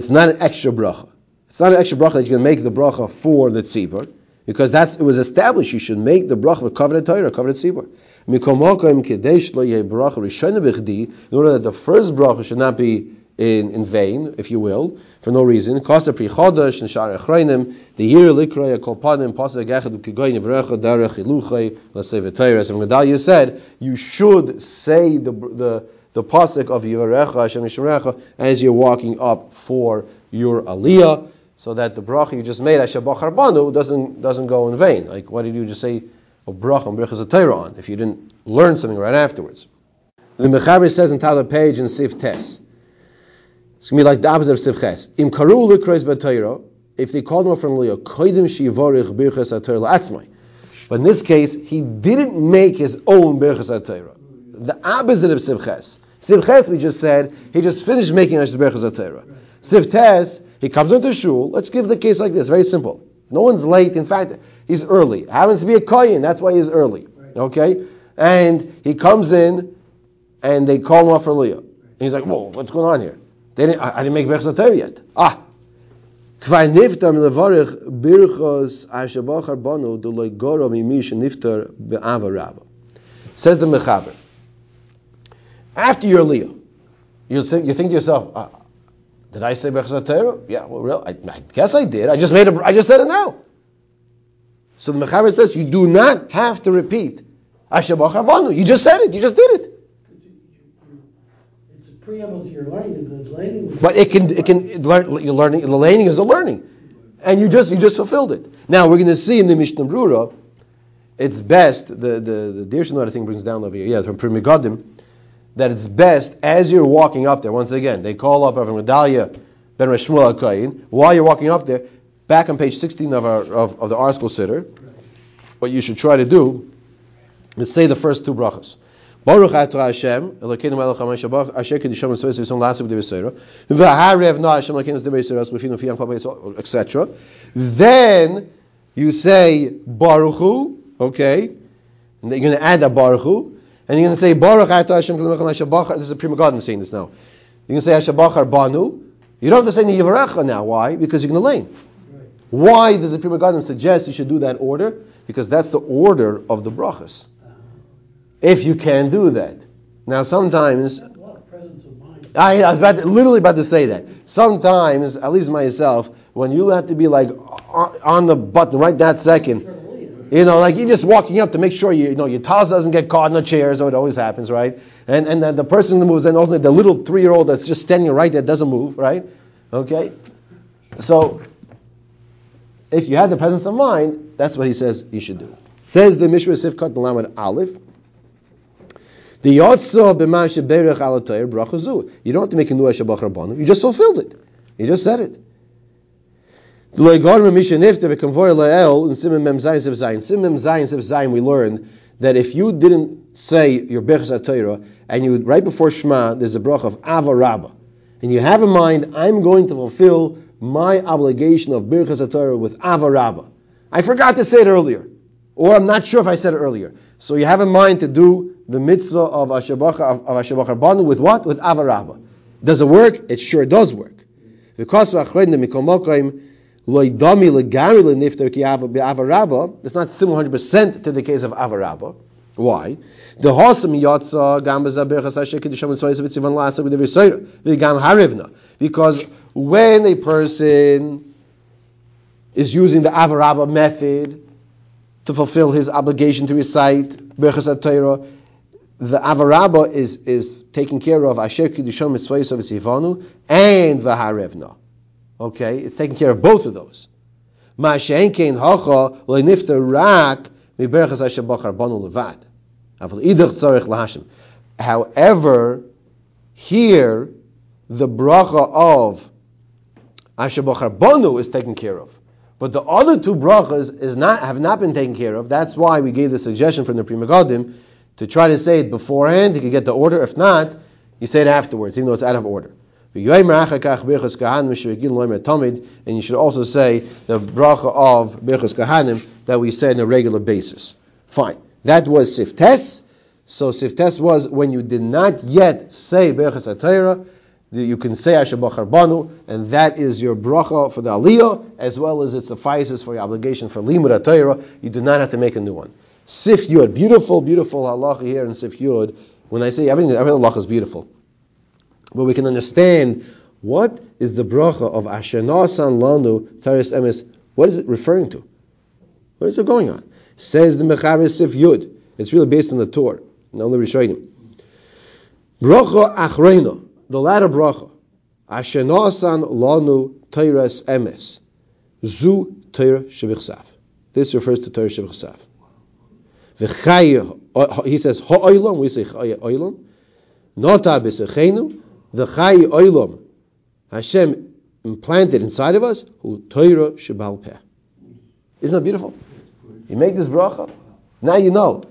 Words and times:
not 0.09 0.29
an 0.29 0.41
extra 0.41 0.71
bracha. 0.71 1.09
It's 1.49 1.59
not 1.59 1.73
an 1.73 1.79
extra 1.79 1.97
bracha 1.97 2.13
that 2.13 2.23
you 2.23 2.29
can 2.29 2.43
make 2.43 2.61
the 2.61 2.71
bracha 2.71 3.09
for 3.09 3.49
the 3.49 3.63
tzibur, 3.63 4.07
because 4.45 4.69
that's 4.71 4.95
it 4.97 5.03
was 5.03 5.17
established. 5.17 5.73
You 5.73 5.79
should 5.79 5.97
make 5.97 6.27
the 6.27 6.37
bracha 6.37 6.59
for 6.59 6.69
covenant 6.69 7.07
Torah, 7.07 7.31
covenant 7.31 7.57
tzibur. 7.57 7.89
In 8.27 8.33
order 8.33 8.49
that 8.49 9.99
the 11.63 11.71
first 11.71 12.13
bracha 12.13 12.43
should 12.43 12.57
not 12.57 12.77
be 12.77 13.15
in, 13.37 13.71
in 13.71 13.85
vain, 13.85 14.35
if 14.37 14.51
you 14.51 14.59
will, 14.59 14.97
for 15.21 15.31
no 15.31 15.43
reason. 15.43 15.79
Kosa 15.79 16.13
pri 16.13 16.27
chodesh 16.27 16.81
and 16.81 16.89
shar 16.89 17.17
echreinim, 17.17 17.73
the 17.95 18.05
year 18.05 18.31
likroya 18.31 18.81
kol 18.81 18.97
panim, 18.97 19.33
pasa 19.33 19.63
gechad 19.63 19.97
ukigoyin 19.97 20.41
v'recha 20.41 20.77
derech 20.77 21.23
iluchay, 21.23 21.77
v'teiras. 21.93 22.69
And 22.69 22.79
Gedalia 22.81 23.17
said, 23.17 23.61
you 23.79 23.95
should 23.95 24.61
say 24.61 25.17
the, 25.17 25.31
the, 25.31 25.87
the 26.11 26.23
pasuk 26.23 26.69
of 26.69 26.83
Yivarecha 26.83 27.43
Hashem 27.43 27.63
Yishmerecha 27.63 28.19
as 28.37 28.61
you're 28.61 28.73
walking 28.73 29.21
up 29.21 29.53
for 29.53 30.03
your 30.31 30.63
aliyah, 30.63 31.31
so 31.55 31.73
that 31.75 31.95
the 31.95 32.01
bracha 32.01 32.33
you 32.33 32.43
just 32.43 32.61
made, 32.61 32.79
Ashabach 32.79 33.33
Banu, 33.33 33.71
doesn't, 33.71 34.21
doesn't 34.21 34.47
go 34.47 34.67
in 34.67 34.77
vain. 34.77 35.07
Like, 35.07 35.31
what 35.31 35.43
did 35.43 35.55
you 35.55 35.65
just 35.65 35.79
say 35.79 36.03
a 36.47 36.53
bracha 36.53 36.95
brachas 36.95 37.29
Torah 37.29 37.55
on 37.55 37.75
if 37.77 37.89
you 37.89 37.95
didn't 37.95 38.33
learn 38.45 38.77
something 38.77 38.97
right 38.97 39.13
afterwards? 39.13 39.67
The 40.37 40.47
Mechaber 40.47 40.91
says 40.91 41.11
in 41.11 41.19
Tala 41.19 41.43
page 41.43 41.79
in 41.79 41.89
Sif 41.89 42.19
Tes, 42.19 42.61
it's 43.77 43.89
going 43.89 43.99
to 43.99 44.03
be 44.03 44.03
like 44.03 44.21
the 44.21 44.27
opposite 44.27 44.53
of 44.53 44.59
Sif 44.59 44.79
Ches. 44.79 45.07
Im 45.17 45.29
karu 45.31 45.67
likrois 45.67 46.03
b'Torah, 46.03 46.63
if 46.97 47.11
they 47.11 47.21
called 47.21 47.45
him 47.45 47.53
up 47.53 47.59
from 47.59 47.77
Leah, 47.77 47.97
koidim 47.97 48.45
shivorich 48.45 49.05
birchas 49.15 49.49
Torah 49.63 49.79
la'atzmai. 49.79 50.27
But 50.89 50.95
in 50.95 51.03
this 51.03 51.21
case, 51.21 51.53
he 51.53 51.81
didn't 51.81 52.39
make 52.39 52.77
his 52.77 53.01
own 53.07 53.39
birchas 53.39 53.85
Torah. 53.85 54.15
The 54.53 54.79
opposite 54.87 55.31
of 55.31 55.41
Sif 55.41 55.63
Ches. 55.63 55.99
Sif 56.19 56.45
Ches, 56.45 56.67
we 56.69 56.77
just 56.77 56.99
said, 56.99 57.35
he 57.53 57.61
just 57.61 57.85
finished 57.85 58.13
making 58.13 58.39
his 58.39 58.55
birchas 58.55 58.95
Torah. 58.95 59.23
Sif 59.61 59.89
Tes, 59.89 60.41
he 60.59 60.69
comes 60.69 60.91
into 60.91 61.13
shul. 61.13 61.49
Let's 61.49 61.69
give 61.69 61.87
the 61.87 61.97
case 61.97 62.19
like 62.19 62.33
this, 62.33 62.47
very 62.47 62.63
simple. 62.63 63.06
No 63.29 63.41
one's 63.41 63.65
late. 63.65 63.93
In 63.93 64.05
fact, 64.05 64.37
he's 64.67 64.83
early. 64.83 65.25
Happens 65.25 65.61
to 65.61 65.65
be 65.65 65.75
a 65.75 65.79
koyin. 65.79 66.21
That's 66.21 66.41
why 66.41 66.53
he's 66.53 66.69
early. 66.69 67.07
Okay, 67.35 67.85
and 68.17 68.79
he 68.83 68.95
comes 68.95 69.31
in, 69.31 69.75
and 70.41 70.67
they 70.67 70.79
call 70.79 71.01
him 71.01 71.09
off 71.09 71.25
for 71.25 71.33
Leah. 71.33 71.57
And 71.57 71.65
he's 71.99 72.13
like, 72.13 72.25
"Whoa, 72.25 72.51
what's 72.53 72.71
going 72.71 72.85
on 72.85 73.01
here? 73.01 73.17
They 73.55 73.67
didn't, 73.67 73.81
I, 73.81 73.99
I 73.99 74.03
didn't 74.03 74.13
make 74.13 74.27
Berchas 74.27 74.77
yet." 74.77 75.01
Ah. 75.15 75.41
Kvar 76.39 76.67
niftar 76.69 77.13
levarich 77.13 78.01
birchos 78.01 78.85
ashabachar 78.87 79.61
banu 79.61 79.97
deloy 79.97 80.35
goro 80.37 80.69
mimish 80.69 81.11
niftar 81.11 81.71
be'ava 81.89 82.31
rabba. 82.31 82.61
Says 83.35 83.57
the 83.57 83.65
Mechaber. 83.65 84.13
After 85.75 86.07
your 86.07 86.23
Leah, 86.23 86.49
you 87.29 87.43
think 87.43 87.65
you 87.65 87.73
think 87.73 87.89
to 87.89 87.95
yourself, 87.95 88.31
uh, 88.35 88.49
"Did 89.31 89.43
I 89.43 89.53
say 89.53 89.69
Berchas 89.69 90.05
Torah? 90.05 90.37
Yeah, 90.47 90.65
well, 90.65 90.81
real, 90.81 91.03
I, 91.05 91.11
I 91.31 91.39
guess 91.53 91.75
I 91.75 91.85
did. 91.85 92.09
I 92.09 92.17
just 92.17 92.33
made 92.33 92.47
a, 92.47 92.63
I 92.63 92.73
just 92.73 92.87
said 92.87 93.01
it 93.01 93.07
now." 93.07 93.35
So 94.77 94.91
the 94.91 95.05
Mechaber 95.05 95.33
says 95.33 95.55
you 95.55 95.63
do 95.63 95.87
not 95.87 96.31
have 96.31 96.63
to 96.63 96.71
repeat 96.71 97.21
Ashabachar 97.71 98.25
banu. 98.25 98.51
You 98.51 98.63
just 98.63 98.83
said 98.83 99.01
it. 99.01 99.13
You 99.13 99.21
just 99.21 99.35
did 99.35 99.61
it. 99.61 99.73
It's 101.79 101.89
a 101.89 101.91
preamble 101.93 102.43
to 102.43 102.49
your 102.49 102.65
learning. 102.65 103.23
The 103.23 103.31
learning 103.31 103.77
But 103.81 103.97
it 103.97 104.11
can 104.11 104.29
it 104.29 104.45
can 104.45 104.81
learn, 104.83 105.23
you're 105.23 105.33
learning 105.33 105.61
the 105.61 105.75
learning 105.75 106.05
is 106.05 106.19
a 106.19 106.23
learning, 106.23 106.67
and 107.21 107.39
you 107.41 107.49
just 107.49 107.71
you 107.71 107.77
just 107.77 107.97
fulfilled 107.97 108.31
it. 108.31 108.45
Now 108.69 108.87
we're 108.87 108.97
going 108.97 109.07
to 109.07 109.15
see 109.15 109.39
in 109.39 109.47
the 109.47 109.55
Mishnah 109.55 109.85
Brura, 109.85 110.33
it's 111.17 111.41
best 111.41 111.87
the 111.87 112.19
the 112.19 112.65
the 112.65 112.65
Dirshon 112.65 113.05
I 113.05 113.09
think 113.09 113.25
brings 113.25 113.43
down 113.43 113.63
over 113.63 113.75
here. 113.75 113.87
Yeah, 113.87 114.03
from 114.03 114.17
Pri 114.17 114.29
Megadim, 114.29 114.83
that 115.57 115.71
it's 115.71 115.87
best 115.87 116.37
as 116.43 116.71
you're 116.71 116.85
walking 116.85 117.27
up 117.27 117.41
there. 117.41 117.51
Once 117.51 117.71
again, 117.71 118.03
they 118.03 118.13
call 118.13 118.43
up 118.43 118.55
Rav 118.55 118.67
Medalia 118.67 119.37
Ben 119.77 119.89
Reshmuel 119.89 120.37
Akayin 120.37 120.85
while 120.89 121.13
you're 121.13 121.23
walking 121.23 121.49
up 121.49 121.65
there. 121.65 121.83
Back 122.27 122.49
on 122.49 122.57
page 122.57 122.77
16 122.77 123.13
of 123.13 123.25
our 123.25 123.41
of, 123.41 123.79
of 123.81 123.89
the 123.89 123.97
article 123.97 124.29
sitter, 124.29 124.65
what 125.59 125.71
you 125.71 125.81
should 125.81 125.97
try 125.97 126.17
to 126.17 126.25
do 126.25 126.71
is 127.57 127.73
say 127.73 127.87
the 127.87 127.95
first 127.95 128.25
two 128.25 128.33
brachas. 128.33 128.77
Baruch 129.25 129.51
atah 129.51 129.87
Hashem, 129.87 130.31
Elokeinu 130.37 130.77
melech 130.77 130.97
hamayim 130.97 131.29
shabach, 131.29 131.57
asher 131.57 131.79
kedisham 131.79 132.09
and 132.09 132.17
sois 132.17 132.39
v'son 132.39 132.59
lasem 132.59 132.87
b'dei 132.87 132.99
v'seira, 132.99 133.37
v'harev 133.67 134.39
na 134.39 134.55
Hashem 134.55 134.75
Elokeinu 134.75 135.01
zdei 135.01 135.11
v'seira, 135.11 135.51
l'finu 135.51 135.77
fiyam 135.77 135.97
pabay, 135.97 136.57
etc. 136.59 137.09
Then 137.55 138.51
you 138.95 139.11
say 139.11 139.69
Baruch 139.85 140.35
Hu, 140.35 140.83
okay, 140.99 141.51
and 142.21 142.31
you're 142.31 142.39
going 142.39 142.57
to 142.57 142.63
add 142.63 142.79
that 142.81 142.95
Baruch 142.95 143.21
Hu, 143.21 143.56
and 143.87 143.99
you're 143.99 144.07
going 144.07 144.15
to 144.15 144.19
say 144.19 144.33
Baruch 144.33 144.69
atah 144.69 144.95
Hashem, 144.95 145.17
this 145.17 146.01
is 146.01 146.11
a 146.11 146.15
prima 146.15 146.35
God 146.35 146.53
I'm 146.53 146.61
saying 146.61 146.79
this 146.79 146.91
now. 146.91 147.09
You're 147.67 147.79
going 147.79 147.81
to 147.81 147.81
say 147.81 148.11
Hashabachar 148.11 148.49
Banu, 148.49 149.03
you 149.39 149.49
don't 149.49 149.65
have 149.65 149.65
to 149.65 149.71
say 149.71 149.83
Niyivarecha 149.83 150.45
now, 150.45 150.63
why? 150.63 150.95
Because 150.95 151.23
you're 151.23 151.31
going 151.31 151.41
to 151.41 151.45
lane. 151.45 151.75
Why 152.49 152.95
does 152.95 153.11
the 153.11 153.19
Pri 153.19 153.29
Megadim 153.29 153.63
suggest 153.63 154.07
you 154.07 154.13
should 154.13 154.29
do 154.29 154.39
that 154.39 154.55
order? 154.59 155.03
Because 155.27 155.49
that's 155.49 155.69
the 155.69 155.79
order 155.79 156.41
of 156.49 156.63
the 156.63 156.71
brachas. 156.71 157.25
If 158.41 158.63
you 158.63 158.75
can 158.75 159.09
do 159.09 159.31
that. 159.31 159.65
Now 160.05 160.23
sometimes, 160.23 160.99
a 160.99 161.07
lot 161.07 161.35
of 161.35 161.49
presence 161.49 161.83
of 161.83 161.97
mind. 161.99 162.29
I, 162.35 162.61
I 162.61 162.69
was 162.69 162.77
about 162.77 162.97
to, 162.97 163.05
literally 163.05 163.39
about 163.39 163.57
to 163.57 163.63
say 163.63 163.87
that. 163.87 164.05
Sometimes, 164.25 165.17
at 165.17 165.31
least 165.33 165.49
myself, 165.49 166.09
when 166.33 166.51
you 166.51 166.69
have 166.69 166.87
to 166.87 166.95
be 166.95 167.07
like 167.07 167.29
on 168.03 168.27
the 168.27 168.35
button 168.35 168.79
right 168.79 168.97
that 168.99 169.19
second, 169.19 169.65
you 170.31 170.45
know, 170.45 170.59
like 170.59 170.75
you're 170.75 170.87
just 170.87 171.05
walking 171.05 171.39
up 171.39 171.53
to 171.53 171.57
make 171.57 171.71
sure 171.71 171.91
you, 171.93 172.09
you 172.09 172.15
know 172.15 172.25
your 172.25 172.39
toss 172.41 172.69
doesn't 172.69 172.91
get 172.91 173.07
caught 173.09 173.31
in 173.31 173.33
the 173.33 173.41
chairs, 173.41 173.81
or 173.81 173.87
it 173.87 173.93
always 173.93 174.15
happens, 174.15 174.51
right? 174.51 174.79
And 175.07 175.27
and 175.27 175.41
then 175.41 175.55
the 175.55 175.63
person 175.63 175.99
moves, 175.99 176.25
and 176.25 176.37
also 176.37 176.57
the 176.57 176.71
little 176.71 177.03
three 177.03 177.21
year 177.21 177.31
old 177.31 177.47
that's 177.47 177.65
just 177.65 177.81
standing 177.81 178.11
right 178.11 178.31
there 178.31 178.41
doesn't 178.41 178.69
move, 178.69 178.97
right? 178.97 179.23
Okay, 179.71 180.11
so 180.99 181.41
if 182.91 183.07
you 183.09 183.17
have 183.17 183.29
the 183.29 183.37
presence 183.37 183.65
of 183.65 183.73
mind, 183.75 184.33
that's 184.37 184.57
what 184.57 184.67
he 184.67 184.73
says 184.73 185.05
you 185.11 185.19
should 185.19 185.39
do. 185.39 185.55
Says 185.83 186.17
the 186.17 186.27
Mishra 186.27 186.53
Sifkat 186.53 186.95
Lamed 186.95 187.37
Aleph. 187.37 187.77
The. 189.41 189.51
You 189.51 189.59
don't 192.33 192.41
have 192.41 192.49
to 192.49 192.55
make 192.55 192.71
a 192.71 192.73
new 192.73 192.83
Shabbat 192.83 193.19
Rabbanu. 193.19 193.57
You 193.57 193.65
just 193.65 193.81
fulfilled 193.81 194.19
it. 194.19 194.33
You 194.77 194.87
just 194.87 195.03
said 195.03 195.19
it. 195.19 195.37
Mem 196.97 197.21
Zayin 200.55 200.87
Zayin. 200.97 201.31
We 201.31 201.41
learned 201.41 201.89
that 202.19 202.35
if 202.35 202.55
you 202.55 202.71
didn't 202.71 203.37
say 203.37 203.81
your 203.81 204.01
Berchas 204.01 204.31
HaTorah 204.31 204.83
and 205.07 205.23
you 205.23 205.37
right 205.37 205.63
before 205.63 205.91
Shema 205.91 206.33
there's 206.33 206.55
a 206.55 206.59
brach 206.59 206.83
of 206.83 206.99
Ava 207.05 207.35
Rabbah 207.35 207.69
and 208.23 208.33
you 208.33 208.39
have 208.39 208.63
in 208.63 208.69
mind 208.69 209.15
I'm 209.15 209.43
going 209.43 209.67
to 209.67 209.75
fulfill 209.75 210.39
my 210.59 211.01
obligation 211.01 211.73
of 211.73 211.83
Birchas 211.83 212.27
HaTorah 212.27 212.57
with 212.57 212.83
Ava 212.83 213.11
Rabbah. 213.11 213.45
I 213.91 214.01
forgot 214.01 214.37
to 214.37 214.43
say 214.43 214.61
it 214.61 214.67
earlier, 214.67 215.07
or 215.53 215.75
I'm 215.75 215.85
not 215.85 216.07
sure 216.07 216.19
if 216.19 216.25
I 216.25 216.33
said 216.33 216.55
it 216.55 216.57
earlier. 216.57 216.95
So 217.19 217.35
you 217.35 217.45
have 217.45 217.61
in 217.61 217.69
mind 217.69 217.99
to 217.99 218.07
do 218.07 218.55
the 218.67 218.79
mitzvah 218.79 219.19
of 219.19 219.49
Ashabach 219.49 219.99
of 219.99 220.25
Ashabach 220.25 220.65
Rabbanu 220.65 221.05
with 221.05 221.19
what? 221.19 221.45
With 221.45 221.59
Ava 221.63 221.85
Rabbah. 221.85 222.17
Does 222.63 222.81
it 222.81 222.87
work? 222.87 223.29
It 223.29 223.39
sure 223.39 223.67
does 223.67 223.93
work. 223.93 224.15
Because 224.77 225.13
It's 226.89 227.11
not 229.95 230.09
similar 230.09 230.37
100 230.37 230.51
percent 230.51 231.03
to 231.03 231.11
the 231.11 231.21
case 231.21 231.43
of 231.43 231.51
Ava 231.51 232.15
Why? 232.55 232.97
The 233.39 233.49
hosam 233.49 233.99
yatsa 233.99 234.63
gam 234.63 234.85
bezabirchas 234.85 235.41
asher 235.41 235.59
kedisham 235.59 235.89
mitzoyis 235.89 236.21
v'tzivan 236.21 236.53
lasa 236.55 236.83
soira 236.83 237.45
v'gam 237.65 237.99
harivna. 237.99 238.53
Because 238.79 239.21
when 239.53 240.05
a 240.05 240.15
person 240.15 241.33
is 242.55 242.73
using 242.73 243.01
the 243.01 243.09
Avarabba 243.09 243.69
method 243.69 244.49
to 245.25 245.33
fulfill 245.33 245.73
his 245.73 245.89
obligation 245.89 246.47
to 246.47 246.55
recite 246.55 247.09
Berchas 247.09 247.67
HaTorah, 247.67 248.25
the 248.99 249.19
Avarabba 249.19 249.91
is, 249.91 250.15
is 250.17 250.55
taken 250.71 251.01
care 251.01 251.23
of 251.25 251.37
Asher 251.37 251.67
Kiddushan 251.67 252.11
Mitzvahs 252.15 252.51
of 252.53 252.59
Tzivanu 252.59 253.25
and 253.49 254.01
Vaharevna. 254.01 254.77
Okay, 255.39 255.79
it's 255.79 255.95
taking 255.95 256.15
care 256.15 256.31
of 256.31 256.41
both 256.41 256.65
of 256.65 256.73
those. 256.73 257.07
However, 264.79 265.83
here 266.53 267.29
the 267.89 268.07
bracha 268.07 268.71
of 268.73 269.29
Asher 270.37 270.63
Bachar 270.63 270.97
Banu 270.97 271.37
is 271.37 271.47
taken 271.47 271.75
care 271.75 271.99
of. 271.99 272.17
But 272.59 272.71
the 272.71 272.81
other 272.81 273.19
two 273.19 273.35
brachas 273.35 274.01
is 274.01 274.17
not 274.17 274.39
have 274.39 274.59
not 274.59 274.79
been 274.79 274.93
taken 274.93 275.15
care 275.15 275.35
of. 275.35 275.49
That's 275.49 275.77
why 275.77 276.01
we 276.01 276.11
gave 276.11 276.31
the 276.31 276.39
suggestion 276.39 276.85
from 276.85 276.97
the 276.97 277.03
Pri 277.03 277.15
Megadim 277.15 277.75
to 278.17 278.27
try 278.27 278.47
to 278.47 278.57
say 278.57 278.79
it 278.79 278.89
beforehand. 278.89 279.55
You 279.55 279.61
can 279.61 279.69
get 279.69 279.85
the 279.85 279.93
order. 279.93 280.23
If 280.23 280.35
not, 280.35 280.75
you 281.19 281.27
say 281.27 281.41
it 281.41 281.47
afterwards, 281.47 281.97
even 281.97 282.07
though 282.07 282.13
it's 282.13 282.23
out 282.23 282.35
of 282.35 282.45
order. 282.45 282.71
And 283.17 283.25
you 286.15 286.21
should 286.21 286.35
also 286.35 286.63
say 286.63 286.99
the 286.99 287.39
bracha 287.39 287.93
of 287.93 288.41
Birchas 288.41 288.73
Kahanim 288.73 289.25
that 289.45 289.59
we 289.59 289.71
say 289.71 289.89
on 289.89 289.99
a 289.99 290.05
regular 290.05 290.39
basis. 290.39 290.95
Fine. 291.27 291.57
That 291.83 292.07
was 292.07 292.37
Siftes. 292.37 293.01
So 293.45 293.71
Siftes 293.71 294.19
was 294.19 294.47
when 294.47 294.71
you 294.71 294.81
did 294.81 295.01
not 295.01 295.43
yet 295.43 295.93
say 295.93 296.33
Birchas 296.33 296.73
HaTorah, 296.73 297.27
you 297.71 297.97
can 297.97 298.15
say 298.15 298.33
Ashabachar 298.33 298.89
Banu, 298.89 299.29
and 299.47 299.69
that 299.71 299.99
is 299.99 300.21
your 300.21 300.35
bracha 300.35 300.93
for 300.93 301.01
the 301.01 301.09
Aliyah, 301.09 301.71
as 301.77 301.99
well 301.99 302.21
as 302.21 302.33
it 302.33 302.43
suffices 302.43 303.03
for 303.03 303.13
your 303.13 303.23
obligation 303.23 303.67
for 303.67 303.81
Limud 303.81 304.17
HaTorah. 304.19 304.65
You 304.81 304.89
do 304.89 305.01
not 305.01 305.19
have 305.19 305.31
to 305.31 305.37
make 305.37 305.55
a 305.55 305.59
new 305.59 305.73
one. 305.73 305.93
Sif 306.25 306.67
Yud, 306.67 306.93
beautiful, 306.93 307.41
beautiful 307.41 307.83
halacha 307.83 308.21
here 308.21 308.45
in 308.45 308.53
Sif 308.53 308.79
Yud. 308.79 309.15
When 309.49 309.63
I 309.63 309.69
say 309.69 309.89
everything, 309.89 310.15
every 310.15 310.31
halacha 310.31 310.57
is 310.57 310.65
beautiful. 310.65 311.07
But 312.13 312.23
we 312.23 312.33
can 312.33 312.45
understand 312.47 313.25
what 313.61 313.99
is 314.19 314.35
the 314.35 314.43
bracha 314.43 314.91
of 314.91 315.07
Asher 315.07 315.41
Nasan 315.41 315.99
Lanu 315.99 316.47
Taris 316.61 316.93
Emes. 316.93 317.23
What 317.55 317.69
is 317.69 317.77
it 317.77 317.87
referring 317.87 318.29
to? 318.31 318.43
What 319.39 319.47
is 319.47 319.57
it 319.57 319.65
going 319.65 319.89
on? 319.89 320.03
Says 320.35 320.77
the 320.77 320.83
Mechaber 320.83 321.29
Sif 321.29 321.51
Yud. 321.51 321.89
It's 322.17 322.33
really 322.33 322.47
based 322.47 322.71
on 322.71 322.77
the 322.77 322.85
Torah. 322.87 323.19
Me 323.51 323.85
show 323.85 324.01
you. 324.01 324.31
Bracha 325.61 326.15
Achreina, 326.15 326.79
the 327.09 327.19
latter 327.19 327.49
bracha. 327.49 327.89
Asher 328.49 328.83
Nasan 328.83 329.43
Lanu 329.43 330.13
Taris 330.29 330.83
Emes. 330.85 331.39
Zu 332.05 332.55
Torah 332.71 333.01
Shebichsav. 333.01 333.65
This 334.13 334.33
refers 334.33 334.59
to 334.61 334.69
Torah 334.69 334.87
Shebichsav. 334.87 335.37
He 336.59 337.97
says 337.99 338.19
Ha'olam, 338.19 338.77
we 338.77 338.89
say 338.89 339.03
Ha'olam. 339.03 339.83
Nota 340.55 340.99
b'sechenu, 340.99 341.81
the 342.13 342.25
Chai 342.25 342.55
Olam. 342.55 343.19
Hashem 343.91 344.53
implanted 344.83 345.41
inside 345.41 345.75
of 345.75 345.83
us, 345.83 346.05
who 346.21 346.41
Torah 346.49 346.91
Shebal 346.91 347.41
Peh. 347.43 347.55
Isn't 348.61 348.73
that 348.73 348.81
beautiful? 348.81 349.13
You 349.87 349.97
make 349.97 350.15
this 350.15 350.27
bracha, 350.27 350.69
now 351.21 351.35
you 351.35 351.51
know. 351.51 351.83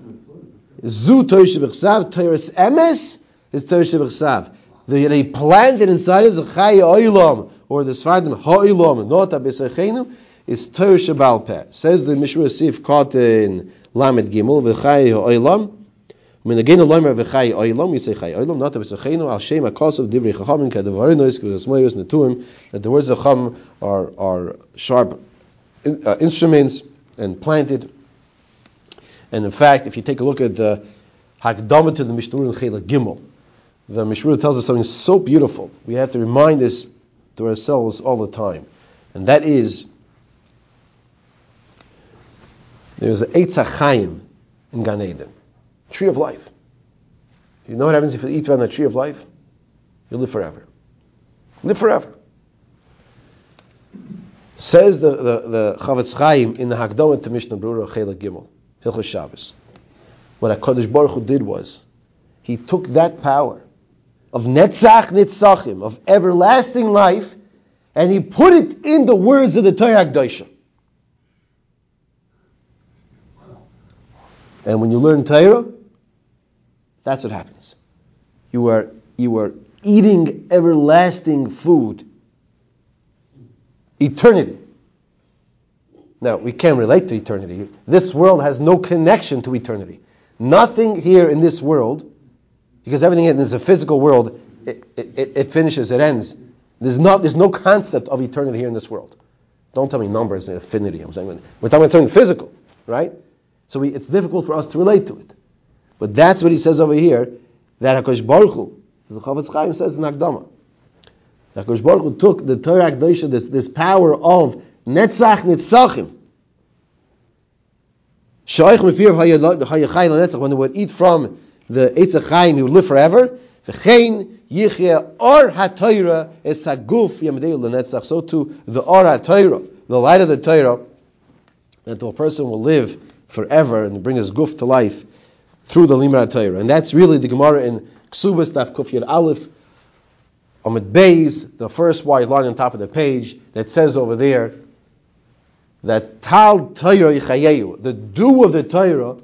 Zu 0.85 1.25
Torah 1.25 1.43
Shebichsav, 1.43 2.11
Torah's 2.11 2.51
emes 2.51 3.17
is 3.51 3.65
Torah 3.65 3.83
Shebichsav. 3.83 4.53
The 4.87 5.09
he 5.09 5.23
planted 5.23 5.89
inside 5.89 6.25
us, 6.25 6.35
the 6.35 6.45
Chai 6.45 6.75
Olam, 6.75 7.51
or 7.67 7.83
the 7.83 7.91
Sfardim 7.91 8.39
Ha'olam, 8.39 9.07
Nota 9.07 9.39
b'sechenu, 9.39 10.13
is 10.45 10.67
Torah 10.67 10.95
Shebal 10.95 11.45
Peh. 11.45 11.65
Says 11.71 12.05
the 12.05 12.15
Mishra 12.15 12.49
Sif 12.49 12.83
caught 12.83 13.15
in 13.15 13.73
Lamed 13.93 14.29
Gimel, 14.31 14.61
v'chai 14.61 15.11
ha'olam, 15.11 15.76
when 16.47 16.57
again 16.59 16.77
the 16.77 16.85
loimer 16.85 17.13
v'chai 17.13 17.51
oilam, 17.51 17.91
we 17.91 17.99
say 17.99 18.13
chai 18.13 18.31
oilam, 18.31 18.57
not 18.57 18.71
v'sachenu 18.71 19.29
al 19.29 19.39
shem 19.39 19.63
akasav 19.63 20.09
divrei 20.09 20.33
chachamim 20.33 20.71
kadavarinos 20.71 21.41
k'gasmoyos 21.41 22.01
netuim, 22.01 22.45
that 22.71 22.81
the 22.81 22.89
words 22.89 23.09
of 23.09 23.17
chacham 23.17 23.61
are, 23.81 24.17
are 24.17 24.55
sharp 24.77 25.19
uh, 25.85 26.15
instruments 26.21 26.83
and 27.17 27.41
planted. 27.41 27.91
And 29.33 29.43
in 29.43 29.51
fact, 29.51 29.87
if 29.87 29.97
you 29.97 30.03
take 30.03 30.21
a 30.21 30.23
look 30.23 30.39
at 30.39 30.55
the 30.55 30.85
Hakdama 31.43 31.97
to 31.97 32.05
the 32.05 32.13
Mishnah 32.13 32.41
in 32.41 32.53
Chela 32.53 32.79
Gimel, 32.79 33.21
the 33.89 34.05
Mishnah 34.05 34.37
tells 34.37 34.55
us 34.55 34.65
something 34.65 34.85
so 34.85 35.19
beautiful. 35.19 35.69
We 35.85 35.95
have 35.95 36.13
to 36.13 36.19
remind 36.19 36.61
this 36.61 36.87
to 37.35 37.49
ourselves 37.49 37.99
all 37.99 38.25
the 38.25 38.31
time. 38.31 38.65
And 39.13 39.27
that 39.27 39.43
is, 39.43 39.85
there's 42.99 43.21
an 43.21 43.31
Eitz 43.31 43.61
HaChaim 43.61 44.21
in 44.71 44.83
Gan 44.83 45.01
Eden, 45.01 45.33
tree 45.89 46.07
of 46.07 46.17
life. 46.17 46.49
You 47.67 47.75
know 47.75 47.85
what 47.85 47.95
happens 47.95 48.13
if 48.13 48.23
you 48.23 48.29
eat 48.29 48.45
from 48.45 48.59
the 48.59 48.67
tree 48.67 48.85
of 48.85 48.95
life? 48.95 49.25
You 50.09 50.17
live 50.17 50.31
forever. 50.31 50.65
Live 51.63 51.77
forever. 51.77 52.13
Says 54.55 54.99
the, 54.99 55.11
the, 55.11 55.39
the 55.47 55.77
Chafetz 55.79 56.17
Chaim 56.17 56.55
in 56.55 56.69
the 56.69 56.75
Hakdama 56.75 57.21
to 57.23 57.29
Mishnah 57.29 57.57
Brura 57.57 57.93
Chela 57.93 58.15
Gimel, 58.15 58.47
Shabbos. 59.03 59.53
What 60.39 60.59
HaKadosh 60.59 60.91
Baruch 60.91 61.11
Hu 61.11 61.21
did 61.21 61.41
was, 61.41 61.81
he 62.41 62.57
took 62.57 62.87
that 62.89 63.21
power 63.21 63.61
of 64.31 64.45
Netzach 64.45 65.07
Nitzachim, 65.07 65.83
of 65.83 65.99
everlasting 66.07 66.91
life, 66.91 67.35
and 67.95 68.11
he 68.11 68.19
put 68.19 68.53
it 68.53 68.85
in 68.85 69.05
the 69.05 69.15
words 69.15 69.55
of 69.55 69.63
the 69.63 69.71
Torah 69.71 70.05
Akdosha. 70.05 70.47
And 74.65 74.81
when 74.81 74.91
you 74.91 74.99
learn 74.99 75.23
Torah, 75.23 75.65
that's 77.07 77.23
what 77.23 77.31
happens. 77.31 77.75
You 78.51 78.67
are 78.67 78.91
you 79.15 79.37
are 79.37 79.53
eating 79.81 80.49
everlasting 80.51 81.49
food. 81.49 82.05
Eternity. 83.97 84.57
Now, 86.19 86.35
we 86.35 86.51
can't 86.51 86.77
relate 86.77 87.07
to 87.07 87.15
eternity. 87.15 87.69
This 87.87 88.13
world 88.13 88.41
has 88.41 88.59
no 88.59 88.77
connection 88.77 89.41
to 89.43 89.55
eternity. 89.55 90.01
Nothing 90.37 91.01
here 91.01 91.29
in 91.29 91.39
this 91.39 91.61
world, 91.61 92.11
because 92.83 93.03
everything 93.03 93.25
is 93.25 93.53
a 93.53 93.59
physical 93.59 94.01
world, 94.01 94.39
it, 94.65 94.83
it, 94.97 95.37
it 95.37 95.43
finishes, 95.45 95.91
it 95.91 96.01
ends. 96.01 96.35
There's, 96.81 96.99
not, 96.99 97.21
there's 97.21 97.37
no 97.37 97.49
concept 97.49 98.09
of 98.09 98.21
eternity 98.21 98.57
here 98.57 98.67
in 98.67 98.73
this 98.73 98.89
world. 98.89 99.15
Don't 99.73 99.89
tell 99.89 99.99
me 99.99 100.07
numbers 100.07 100.49
and 100.49 100.57
affinity. 100.57 101.01
I'm 101.01 101.13
saying 101.13 101.27
we're 101.61 101.69
talking 101.69 101.83
about 101.83 101.91
something 101.91 102.13
physical, 102.13 102.51
right? 102.85 103.13
So 103.67 103.79
we, 103.79 103.89
it's 103.89 104.07
difficult 104.07 104.45
for 104.45 104.55
us 104.55 104.67
to 104.67 104.77
relate 104.77 105.07
to 105.07 105.19
it. 105.19 105.36
But 105.99 106.13
that's 106.13 106.43
what 106.43 106.51
he 106.51 106.57
says 106.57 106.79
over 106.79 106.93
here, 106.93 107.31
that 107.79 108.03
HaKadosh 108.03 108.25
Baruch 108.25 108.53
Hu, 108.53 108.81
the 109.09 109.19
Chafetz 109.19 109.51
Chaim 109.51 109.73
says 109.73 109.97
in 109.97 110.03
Akdama, 110.03 110.47
HaKadosh 111.55 111.83
Baruch 111.83 112.01
Hu 112.03 112.15
took 112.15 112.45
the 112.45 112.57
Torah 112.57 112.91
Akdosha, 112.91 113.29
this, 113.29 113.47
this 113.47 113.67
power 113.67 114.13
of 114.13 114.61
Netzach 114.85 115.39
Nitzachim, 115.39 116.13
Shoich 118.45 118.77
Mepir 118.77 119.11
Hayachai 119.11 120.09
Netzach, 120.09 120.39
when 120.39 120.51
they 120.51 120.55
would 120.55 120.75
eat 120.75 120.91
from 120.91 121.39
the 121.69 121.89
Eitz 121.89 122.19
HaChaim, 122.19 122.55
he 122.55 122.63
would 122.63 122.71
live 122.71 122.87
forever, 122.87 123.39
V'chein 123.65 124.37
Yichya 124.49 125.15
Or 125.19 125.49
HaTorah 125.49 126.31
Es 126.45 126.65
HaGuf 126.65 127.19
Yamdei 127.21 127.59
L'Netzach, 127.59 128.05
so 128.05 128.21
too 128.21 128.61
the 128.65 128.81
Or 128.81 129.03
HaTorah, 129.03 129.67
the 129.87 129.99
light 129.99 130.21
of 130.21 130.27
the 130.27 130.37
Torah, 130.37 130.79
that 131.85 131.99
the 131.99 132.11
person 132.11 132.45
will 132.45 132.61
live 132.61 132.97
forever 133.27 133.83
and 133.83 134.03
bring 134.03 134.15
his 134.15 134.31
guf 134.31 134.57
to 134.59 134.65
life 134.65 135.03
through 135.67 135.87
the 135.87 135.95
Limra 135.95 136.31
Torah. 136.31 136.59
And 136.59 136.69
that's 136.69 136.93
really 136.93 137.17
the 137.17 137.27
Gemara 137.27 137.63
in 137.63 137.91
Ksubas 138.11 138.51
Daf 138.51 138.71
Kufyat 138.71 139.03
Aleph, 139.05 139.47
Amid 140.65 140.91
Beis, 140.91 141.57
the 141.57 141.69
first 141.69 142.05
white 142.05 142.29
line 142.29 142.45
on 142.45 142.55
top 142.55 142.73
of 142.73 142.79
the 142.79 142.87
page, 142.87 143.37
that 143.53 143.69
says 143.69 143.97
over 143.97 144.15
there 144.15 144.53
that 145.83 146.21
Tal 146.21 146.69
Torah 146.69 147.13
Yichayeyu, 147.13 147.83
the 147.83 147.93
dew 147.93 148.43
of 148.43 148.53
the 148.53 148.63
Torah, 148.63 149.17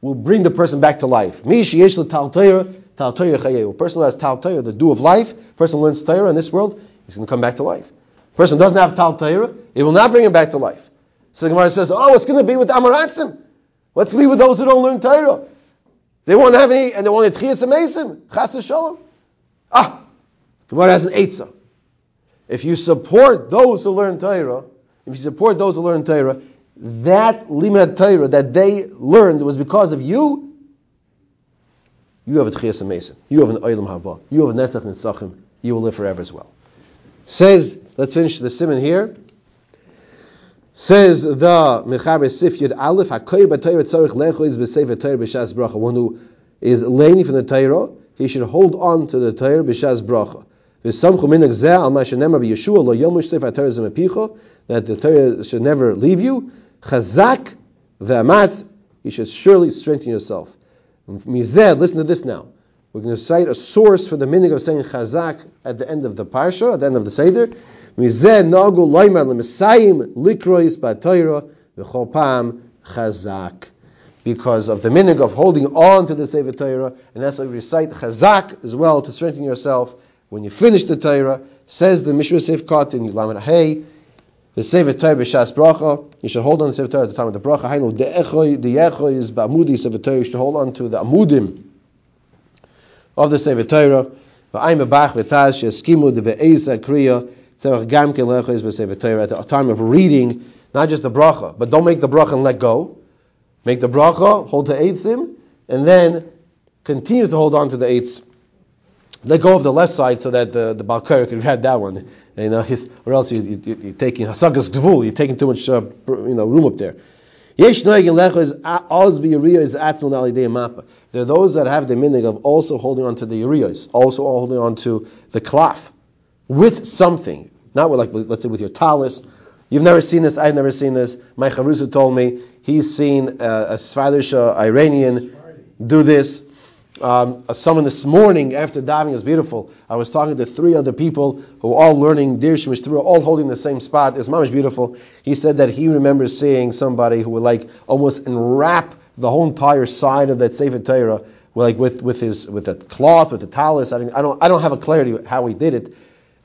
will 0.00 0.14
bring 0.14 0.42
the 0.42 0.50
person 0.50 0.80
back 0.80 0.98
to 0.98 1.06
life. 1.06 1.42
Mishi 1.44 1.78
Yesh 1.78 1.94
Tal 1.94 2.30
Torah, 2.30 2.66
Tal 2.96 3.12
Torah 3.12 3.38
Yichayeyu. 3.38 3.70
A 3.70 3.74
person 3.74 4.00
who 4.00 4.04
has 4.04 4.16
Tal 4.16 4.38
Torah, 4.38 4.62
the 4.62 4.72
dew 4.72 4.90
of 4.90 5.00
life, 5.00 5.34
person 5.56 5.80
learns 5.80 6.02
Torah 6.02 6.30
in 6.30 6.34
this 6.34 6.50
world, 6.50 6.80
he's 7.04 7.16
going 7.16 7.26
to 7.26 7.30
come 7.30 7.42
back 7.42 7.56
to 7.56 7.62
life. 7.62 7.90
A 8.34 8.36
person 8.36 8.58
doesn't 8.58 8.78
have 8.78 8.94
Tal 8.96 9.16
Torah, 9.16 9.54
it 9.74 9.82
will 9.82 9.92
not 9.92 10.12
bring 10.12 10.24
him 10.24 10.32
back 10.32 10.52
to 10.52 10.58
life. 10.58 10.90
So 11.34 11.44
the 11.44 11.50
Gemara 11.50 11.70
says, 11.70 11.90
oh, 11.90 12.14
it's 12.14 12.24
going 12.24 12.38
to 12.38 12.44
be 12.44 12.56
with 12.56 12.68
Amaratzim? 12.68 13.38
Going 13.96 14.18
be 14.18 14.26
with 14.26 14.38
those 14.38 14.58
who 14.58 14.66
don't 14.66 14.82
learn 14.82 15.00
Torah? 15.00 15.46
They 16.26 16.34
won't 16.34 16.54
have 16.54 16.70
any, 16.70 16.92
and 16.92 17.06
they 17.06 17.10
won't 17.10 17.24
have 17.24 17.42
Tchias 17.42 17.66
Amesim. 17.66 18.20
Chas 18.32 18.64
Shalom. 18.64 18.98
Ah, 19.72 20.02
Gemara 20.68 20.92
has 20.92 21.06
an 21.06 21.14
Eitzah. 21.14 21.50
If 22.46 22.64
you 22.64 22.76
support 22.76 23.48
those 23.48 23.84
who 23.84 23.90
learn 23.90 24.18
Torah, 24.18 24.64
if 25.06 25.14
you 25.14 25.20
support 25.20 25.58
those 25.58 25.76
who 25.76 25.82
learn 25.82 26.04
Torah, 26.04 26.40
that 26.76 27.50
limit 27.50 27.96
Torah 27.96 28.28
that 28.28 28.52
they 28.52 28.84
learned 28.84 29.40
was 29.40 29.56
because 29.56 29.92
of 29.92 30.02
you. 30.02 30.54
You 32.26 32.38
have 32.38 32.48
a 32.48 32.50
Tchias 32.50 32.82
Amesim. 32.82 33.16
You 33.30 33.40
have 33.40 33.50
an 33.50 33.62
Olam 33.62 33.88
Haba. 33.88 34.20
You 34.30 34.46
have 34.46 34.56
a 34.56 34.60
Netzach 34.60 34.82
Nitzachim. 34.82 35.38
You 35.62 35.74
will 35.74 35.82
live 35.82 35.94
forever 35.94 36.20
as 36.20 36.32
well. 36.32 36.52
Says, 37.24 37.78
let's 37.96 38.12
finish 38.12 38.40
the 38.40 38.50
simon 38.50 38.78
here. 38.78 39.16
Says 40.78 41.22
the 41.22 41.82
Mechaber 41.86 42.30
Sif 42.30 42.58
Yud 42.58 42.76
Aleph 42.76 43.08
Hakoyer 43.08 43.46
B'Torah 43.46 43.80
Tzarich 43.80 44.10
Lecho 44.10 44.44
is 44.44 44.58
B'Sefer 44.58 45.00
Torah 45.00 45.16
B'Shas 45.16 45.54
Bracha. 45.54 45.76
One 45.76 45.94
who 45.94 46.20
is 46.60 46.82
learning 46.82 47.24
from 47.24 47.32
the 47.32 47.42
Torah, 47.42 47.92
he 48.16 48.28
should 48.28 48.42
hold 48.42 48.74
on 48.74 49.06
to 49.06 49.18
the 49.18 49.32
Torah 49.32 49.64
B'Shas 49.64 50.02
Bracha. 50.02 50.44
V'Samchu 50.84 51.22
Minag 51.22 51.48
Zeh 51.48 51.70
Al 51.70 51.90
Mashanemar 51.90 52.44
B'Yeshua 52.44 52.84
Lo 52.84 52.94
Yomush 52.94 53.30
Sefer 53.30 53.50
Torah 53.52 53.70
Zemepicha 53.70 54.38
that 54.66 54.84
the 54.84 54.96
Torah 54.96 55.42
should 55.42 55.62
never 55.62 55.94
leave 55.94 56.20
you. 56.20 56.52
Chazak 56.82 57.56
V'Amatz 58.02 58.66
you 59.02 59.10
should 59.10 59.28
surely 59.30 59.70
strengthen 59.70 60.10
yourself. 60.10 60.54
Mizeh, 61.08 61.78
listen 61.78 61.96
to 61.96 62.04
this 62.04 62.22
now. 62.22 62.48
We're 62.92 63.00
going 63.00 63.14
to 63.14 63.20
cite 63.20 63.48
a 63.48 63.54
source 63.54 64.06
for 64.08 64.18
the 64.18 64.26
meaning 64.26 64.52
of 64.52 64.60
saying 64.60 64.82
Chazak 64.82 65.42
at 65.64 65.78
the 65.78 65.88
end 65.88 66.04
of 66.04 66.16
the 66.16 66.26
parsha, 66.26 66.74
at 66.74 66.80
the 66.80 66.86
end 66.86 66.96
of 66.96 67.06
the 67.06 67.10
Seder. 67.10 67.50
Mizeh 67.96 68.44
nagu 68.44 68.86
loimer 68.86 69.24
lemesayim 69.24 70.14
likrois 70.14 70.76
batoira 70.78 71.48
v'chol 71.78 72.12
pam 72.12 72.70
chazak. 72.84 73.70
Because 74.22 74.68
of 74.68 74.82
the 74.82 74.88
minig 74.88 75.20
of 75.20 75.32
holding 75.34 75.66
on 75.76 76.06
to 76.08 76.14
the 76.14 76.26
Sefer 76.26 76.52
Torah, 76.52 76.92
and 77.14 77.22
that's 77.22 77.38
why 77.38 77.46
we 77.46 77.52
recite 77.52 77.90
chazak 77.90 78.64
as 78.64 78.74
well 78.74 79.00
to 79.00 79.12
strengthen 79.12 79.44
yourself. 79.44 79.94
When 80.28 80.42
you 80.42 80.50
finish 80.50 80.84
the 80.84 80.96
Torah, 80.96 81.40
says 81.66 82.02
the 82.02 82.12
Mishra 82.12 82.40
Sif 82.40 82.66
Kot 82.66 82.92
in 82.94 83.14
Lamed 83.14 83.38
Hey, 83.38 83.84
the 84.56 84.64
Sefer 84.64 84.92
Torah 84.92 85.14
b'shas 85.14 85.54
bracha, 85.54 86.12
you 86.20 86.28
should 86.28 86.42
hold 86.42 86.60
on 86.60 86.66
to 86.66 86.72
the 86.72 86.76
Sefer 86.76 86.88
Torah 86.88 87.04
at 87.04 87.10
the 87.10 87.14
time 87.14 87.28
of 87.28 87.32
the 87.32 87.40
bracha. 87.40 87.62
Hainu 87.62 87.92
de'echoy, 87.92 88.58
de'echoy 88.58 89.14
is 89.14 89.30
ba'amudi 89.30 89.78
Sefer 89.78 89.98
Torah, 89.98 90.18
you 90.18 90.24
should 90.24 90.34
hold 90.34 90.56
on 90.56 90.72
to 90.72 90.88
the 90.88 90.98
amudim 91.02 91.62
of 93.16 93.30
the 93.30 93.38
Sefer 93.38 93.62
Torah. 93.62 94.06
V'ayim 94.52 94.86
b'bach 94.86 95.12
v'taz 95.12 95.60
she'eskimu 95.60 96.10
de'be'eza 96.12 96.78
kriya, 96.78 97.28
at 97.64 99.28
the 99.28 99.44
time 99.48 99.68
of 99.70 99.80
reading, 99.80 100.52
not 100.74 100.88
just 100.88 101.02
the 101.02 101.10
bracha, 101.10 101.58
but 101.58 101.70
don't 101.70 101.84
make 101.84 102.00
the 102.00 102.08
bracha 102.08 102.32
and 102.32 102.42
let 102.42 102.58
go. 102.58 102.98
Make 103.64 103.80
the 103.80 103.88
bracha, 103.88 104.46
hold 104.48 104.66
to 104.66 104.72
eitzim, 104.72 105.34
and 105.68 105.86
then 105.86 106.30
continue 106.84 107.26
to 107.26 107.36
hold 107.36 107.54
on 107.54 107.70
to 107.70 107.76
the 107.76 107.86
eitz 107.86 108.22
let 109.24 109.40
go 109.40 109.56
of 109.56 109.62
the 109.64 109.72
left 109.72 109.92
side 109.92 110.20
so 110.20 110.30
that 110.30 110.52
the 110.52 110.74
the 110.74 110.84
Balkar 110.84 111.26
could 111.26 111.42
have 111.42 111.62
that 111.62 111.80
one. 111.80 112.08
You 112.36 112.50
know, 112.50 112.62
his, 112.62 112.88
or 113.04 113.14
else 113.14 113.32
you, 113.32 113.40
you, 113.42 113.76
you're 113.82 113.92
taking 113.94 114.26
Hasagas 114.26 114.70
Gvul, 114.70 115.04
you're 115.04 115.12
taking 115.12 115.36
too 115.36 115.48
much 115.48 115.68
uh, 115.68 115.82
you 116.06 116.34
know 116.34 116.46
room 116.46 116.66
up 116.66 116.76
there. 116.76 116.96
Yesh. 117.56 117.82
There 117.82 117.94
are 117.94 118.02
those 121.24 121.54
that 121.54 121.66
have 121.66 121.88
the 121.88 121.96
meaning 121.96 122.26
of 122.26 122.44
also 122.44 122.76
holding 122.76 123.06
on 123.06 123.14
to 123.16 123.26
the 123.26 123.40
uriahs, 123.40 123.88
also 123.92 124.22
holding 124.24 124.58
on 124.58 124.74
to 124.76 125.08
the 125.30 125.40
klaf 125.40 125.90
with 126.48 126.86
something, 126.86 127.50
not 127.74 127.90
with 127.90 127.98
like 127.98 128.10
let's 128.12 128.42
say 128.42 128.48
with 128.48 128.60
your 128.60 128.70
talis. 128.70 129.22
You've 129.68 129.82
never 129.82 130.00
seen 130.00 130.22
this. 130.22 130.38
I've 130.38 130.54
never 130.54 130.70
seen 130.70 130.94
this. 130.94 131.16
My 131.36 131.50
charusa 131.50 131.90
told 131.90 132.14
me 132.14 132.42
he's 132.62 132.96
seen 132.96 133.40
uh, 133.40 133.66
a 133.70 133.74
Svadish 133.74 134.32
uh, 134.32 134.54
Iranian 134.56 135.36
do 135.84 136.02
this. 136.02 136.42
Um, 137.00 137.44
someone 137.52 137.84
this 137.84 138.06
morning 138.06 138.54
after 138.54 138.80
diving 138.80 139.12
is 139.12 139.22
beautiful. 139.22 139.70
I 139.88 139.96
was 139.96 140.10
talking 140.10 140.36
to 140.36 140.46
three 140.46 140.74
other 140.74 140.92
people 140.92 141.42
who 141.60 141.74
are 141.74 141.88
all 141.88 142.00
learning 142.00 142.38
Dirshim 142.38 142.68
Mishtabura, 142.68 143.00
all 143.00 143.20
holding 143.20 143.48
the 143.48 143.56
same 143.56 143.80
spot. 143.80 144.16
It's 144.16 144.28
mamish 144.28 144.50
beautiful. 144.50 144.96
He 145.22 145.34
said 145.34 145.58
that 145.58 145.68
he 145.68 145.88
remembers 145.88 146.38
seeing 146.38 146.72
somebody 146.72 147.20
who 147.20 147.30
would 147.30 147.42
like 147.42 147.68
almost 147.86 148.24
enwrap 148.26 148.94
the 149.18 149.30
whole 149.30 149.46
entire 149.46 149.84
side 149.84 150.30
of 150.30 150.38
that 150.38 150.54
Sefer 150.54 150.78
Torah, 150.78 151.22
like 151.54 151.76
with, 151.76 152.02
with 152.02 152.20
his 152.20 152.48
with 152.48 152.68
a 152.68 152.74
cloth, 152.74 153.32
with 153.32 153.42
a 153.42 153.46
talus. 153.46 153.92
I 153.92 153.98
I 153.98 154.22
don't 154.22 154.42
I 154.42 154.48
don't 154.48 154.62
have 154.62 154.72
a 154.72 154.78
clarity 154.78 155.18
how 155.26 155.44
he 155.44 155.52
did 155.52 155.74
it, 155.74 155.94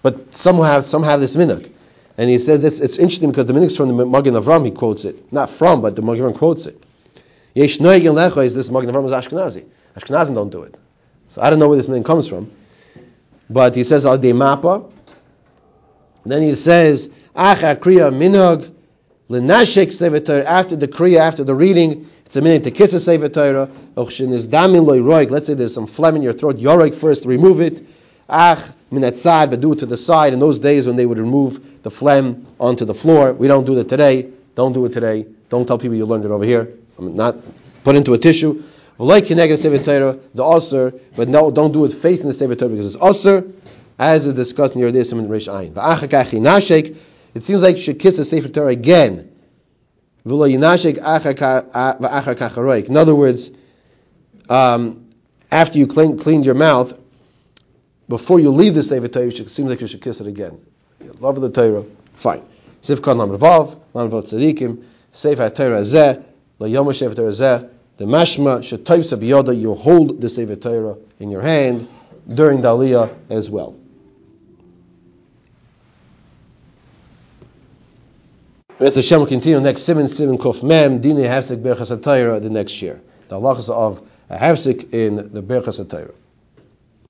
but 0.02 0.34
some 0.34 0.58
have 0.62 0.86
some 0.86 1.04
have 1.04 1.20
this 1.20 1.36
minhag. 1.36 1.72
And 2.18 2.30
he 2.30 2.38
says 2.38 2.62
this, 2.62 2.80
it's 2.80 2.98
interesting 2.98 3.32
because 3.32 3.46
the 3.46 3.54
minhag's 3.54 3.76
from 3.76 3.96
the 3.96 4.06
Magen 4.06 4.34
Avram, 4.34 4.66
he 4.66 4.72
quotes 4.72 5.06
it. 5.06 5.32
Not 5.32 5.50
from, 5.50 5.82
but 5.82 5.96
the 5.96 6.02
Magen 6.02 6.26
Avram 6.26 6.38
quotes 6.38 6.66
it. 6.66 6.82
Yesh 7.54 7.80
Lecha 7.80 8.46
is 8.46 8.56
this 8.56 8.70
Magen 8.70 8.94
Avram 8.94 9.06
is 9.06 9.12
Ashkenazi. 9.12 9.66
Ashkenazim 9.96 10.36
don't 10.36 10.50
do 10.50 10.64
it. 10.64 10.76
So 11.28 11.42
I 11.42 11.50
don't 11.50 11.60
know 11.60 11.68
where 11.68 11.78
this 11.78 11.88
name 11.88 12.04
comes 12.04 12.28
from. 12.28 12.52
But 13.50 13.76
he 13.76 13.84
says 13.84 14.06
al 14.06 14.18
mapa. 14.18 14.90
Then 16.26 16.42
he 16.42 16.56
says 16.56 17.10
acha 17.36 17.76
kriya 17.76 18.12
minog 18.14 18.74
lenashek 19.30 19.92
sefer 19.92 20.42
after 20.42 20.76
the 20.76 20.88
kriya 20.88 21.20
after 21.20 21.44
the 21.44 21.56
reading. 21.56 22.10
It's 22.26 22.36
a 22.38 22.42
minute 22.42 22.64
to 22.64 22.72
kiss 22.72 22.94
a 22.94 23.30
Torah. 23.30 23.70
loy 23.96 24.04
roig. 24.04 25.30
Let's 25.30 25.48
say 25.48 25.54
there's 25.54 25.74
some 25.74 25.88
phlegm 25.88 26.16
in 26.16 26.22
your 26.22 26.34
throat. 26.34 26.58
Yoreg 26.58 26.96
first, 26.96 27.26
remove 27.26 27.60
it. 27.60 27.84
Ach 28.30 28.72
minat 28.92 29.16
side, 29.16 29.50
but 29.50 29.62
do 29.62 29.74
it 29.74 29.80
to 29.80 29.86
the 29.86 29.98
side. 29.98 30.34
In 30.34 30.40
those 30.40 30.60
days 30.60 30.86
when 30.88 30.96
they 30.96 31.06
would 31.06 31.18
remove 31.18 31.84
the 31.84 31.92
phlegm 31.92 32.46
onto 32.60 32.86
the 32.86 32.94
floor, 32.94 33.34
we 33.34 33.48
don't 33.48 33.66
do 33.66 33.76
that 33.76 33.90
today. 33.90 34.30
Don't 34.56 34.74
do 34.74 34.86
it 34.86 34.94
today. 34.94 35.26
Don't 35.50 35.66
tell 35.66 35.78
people 35.78 35.96
you 35.96 36.06
learned 36.06 36.26
it 36.26 36.32
over 36.32 36.46
here. 36.46 36.74
I'm 36.98 37.16
not 37.16 37.38
put 37.84 37.96
into 37.96 38.14
a 38.14 38.18
tissue. 38.18 38.64
Like 38.98 39.28
the 39.28 39.36
Osir, 39.36 41.00
but 41.16 41.28
no, 41.28 41.50
don't 41.50 41.72
do 41.72 41.86
it 41.86 41.94
facing 41.94 42.28
the 42.28 42.34
Sefer 42.34 42.54
Torah 42.56 42.70
because 42.70 42.94
it's 42.94 43.04
Osir, 43.04 43.52
as 43.98 44.28
is 44.28 44.36
discussed 44.36 44.76
in 44.76 44.82
Yerdesim 44.82 45.18
and 45.18 45.28
Rish 45.30 45.48
Ayin. 45.48 46.96
It 47.34 47.44
seems 47.44 47.64
like 47.64 47.78
you 47.78 47.82
should 47.82 47.98
kiss 47.98 48.18
the 48.18 48.26
Sefer 48.26 48.50
Torah 48.50 48.68
again. 48.68 49.32
In 50.24 50.32
other 52.98 53.16
words, 53.16 53.50
um, 54.50 55.10
after 55.52 55.78
you 55.80 55.88
clean, 55.88 56.20
cleaned 56.20 56.46
your 56.46 56.54
mouth, 56.54 56.94
before 58.12 58.42
you 58.42 58.50
leave 58.50 58.74
the 58.74 58.84
Sefer 58.84 59.08
Torah, 59.08 59.28
it 59.28 59.50
seems 59.50 59.70
like 59.70 59.80
you 59.80 59.88
should 59.88 60.02
kiss 60.02 60.20
it 60.20 60.28
again. 60.28 60.60
Love 61.22 61.38
of 61.38 61.42
the 61.44 61.50
Torah, 61.50 61.86
fine. 62.14 62.44
Sifkan 62.82 63.16
Lam 63.16 63.30
Ravav, 63.30 63.80
Lam 63.94 64.12
Ravav 64.12 64.24
Tzadikim, 64.24 64.84
Sefer 65.14 65.50
Torah 65.50 65.80
Zeh, 65.80 66.22
La 66.60 66.68
Yom 66.68 66.94
Sefer 66.94 67.16
Torah 67.16 67.30
Zeh, 67.30 67.70
the 67.96 68.04
mashma 68.04 68.60
shetayvsa 68.60 69.18
biyoda, 69.18 69.58
you 69.58 69.74
hold 69.76 70.20
the 70.20 70.28
Sefer 70.28 70.58
Torah 70.58 70.98
in 71.20 71.32
your 71.32 71.42
hand 71.42 71.88
during 72.28 72.62
the 72.62 72.68
Aliyah 72.68 73.16
as 73.30 73.50
well. 73.50 73.78
With 78.78 78.96
Hashem 78.96 79.20
will 79.20 79.28
continue 79.28 79.62
next 79.62 79.84
seven 79.84 80.10
seven 80.10 80.38
kuf 80.38 80.64
mem 80.64 81.00
dine 81.00 81.16
hafsik 81.16 81.62
berchas 81.62 82.42
the 82.44 82.50
next 82.50 82.82
year. 82.82 83.00
The 83.30 83.38
halachas 83.40 83.70
of 83.70 84.06
a 84.30 84.38
hafsik 84.38 84.92
in 84.92 85.32
the 85.32 85.42
berchas 85.42 85.80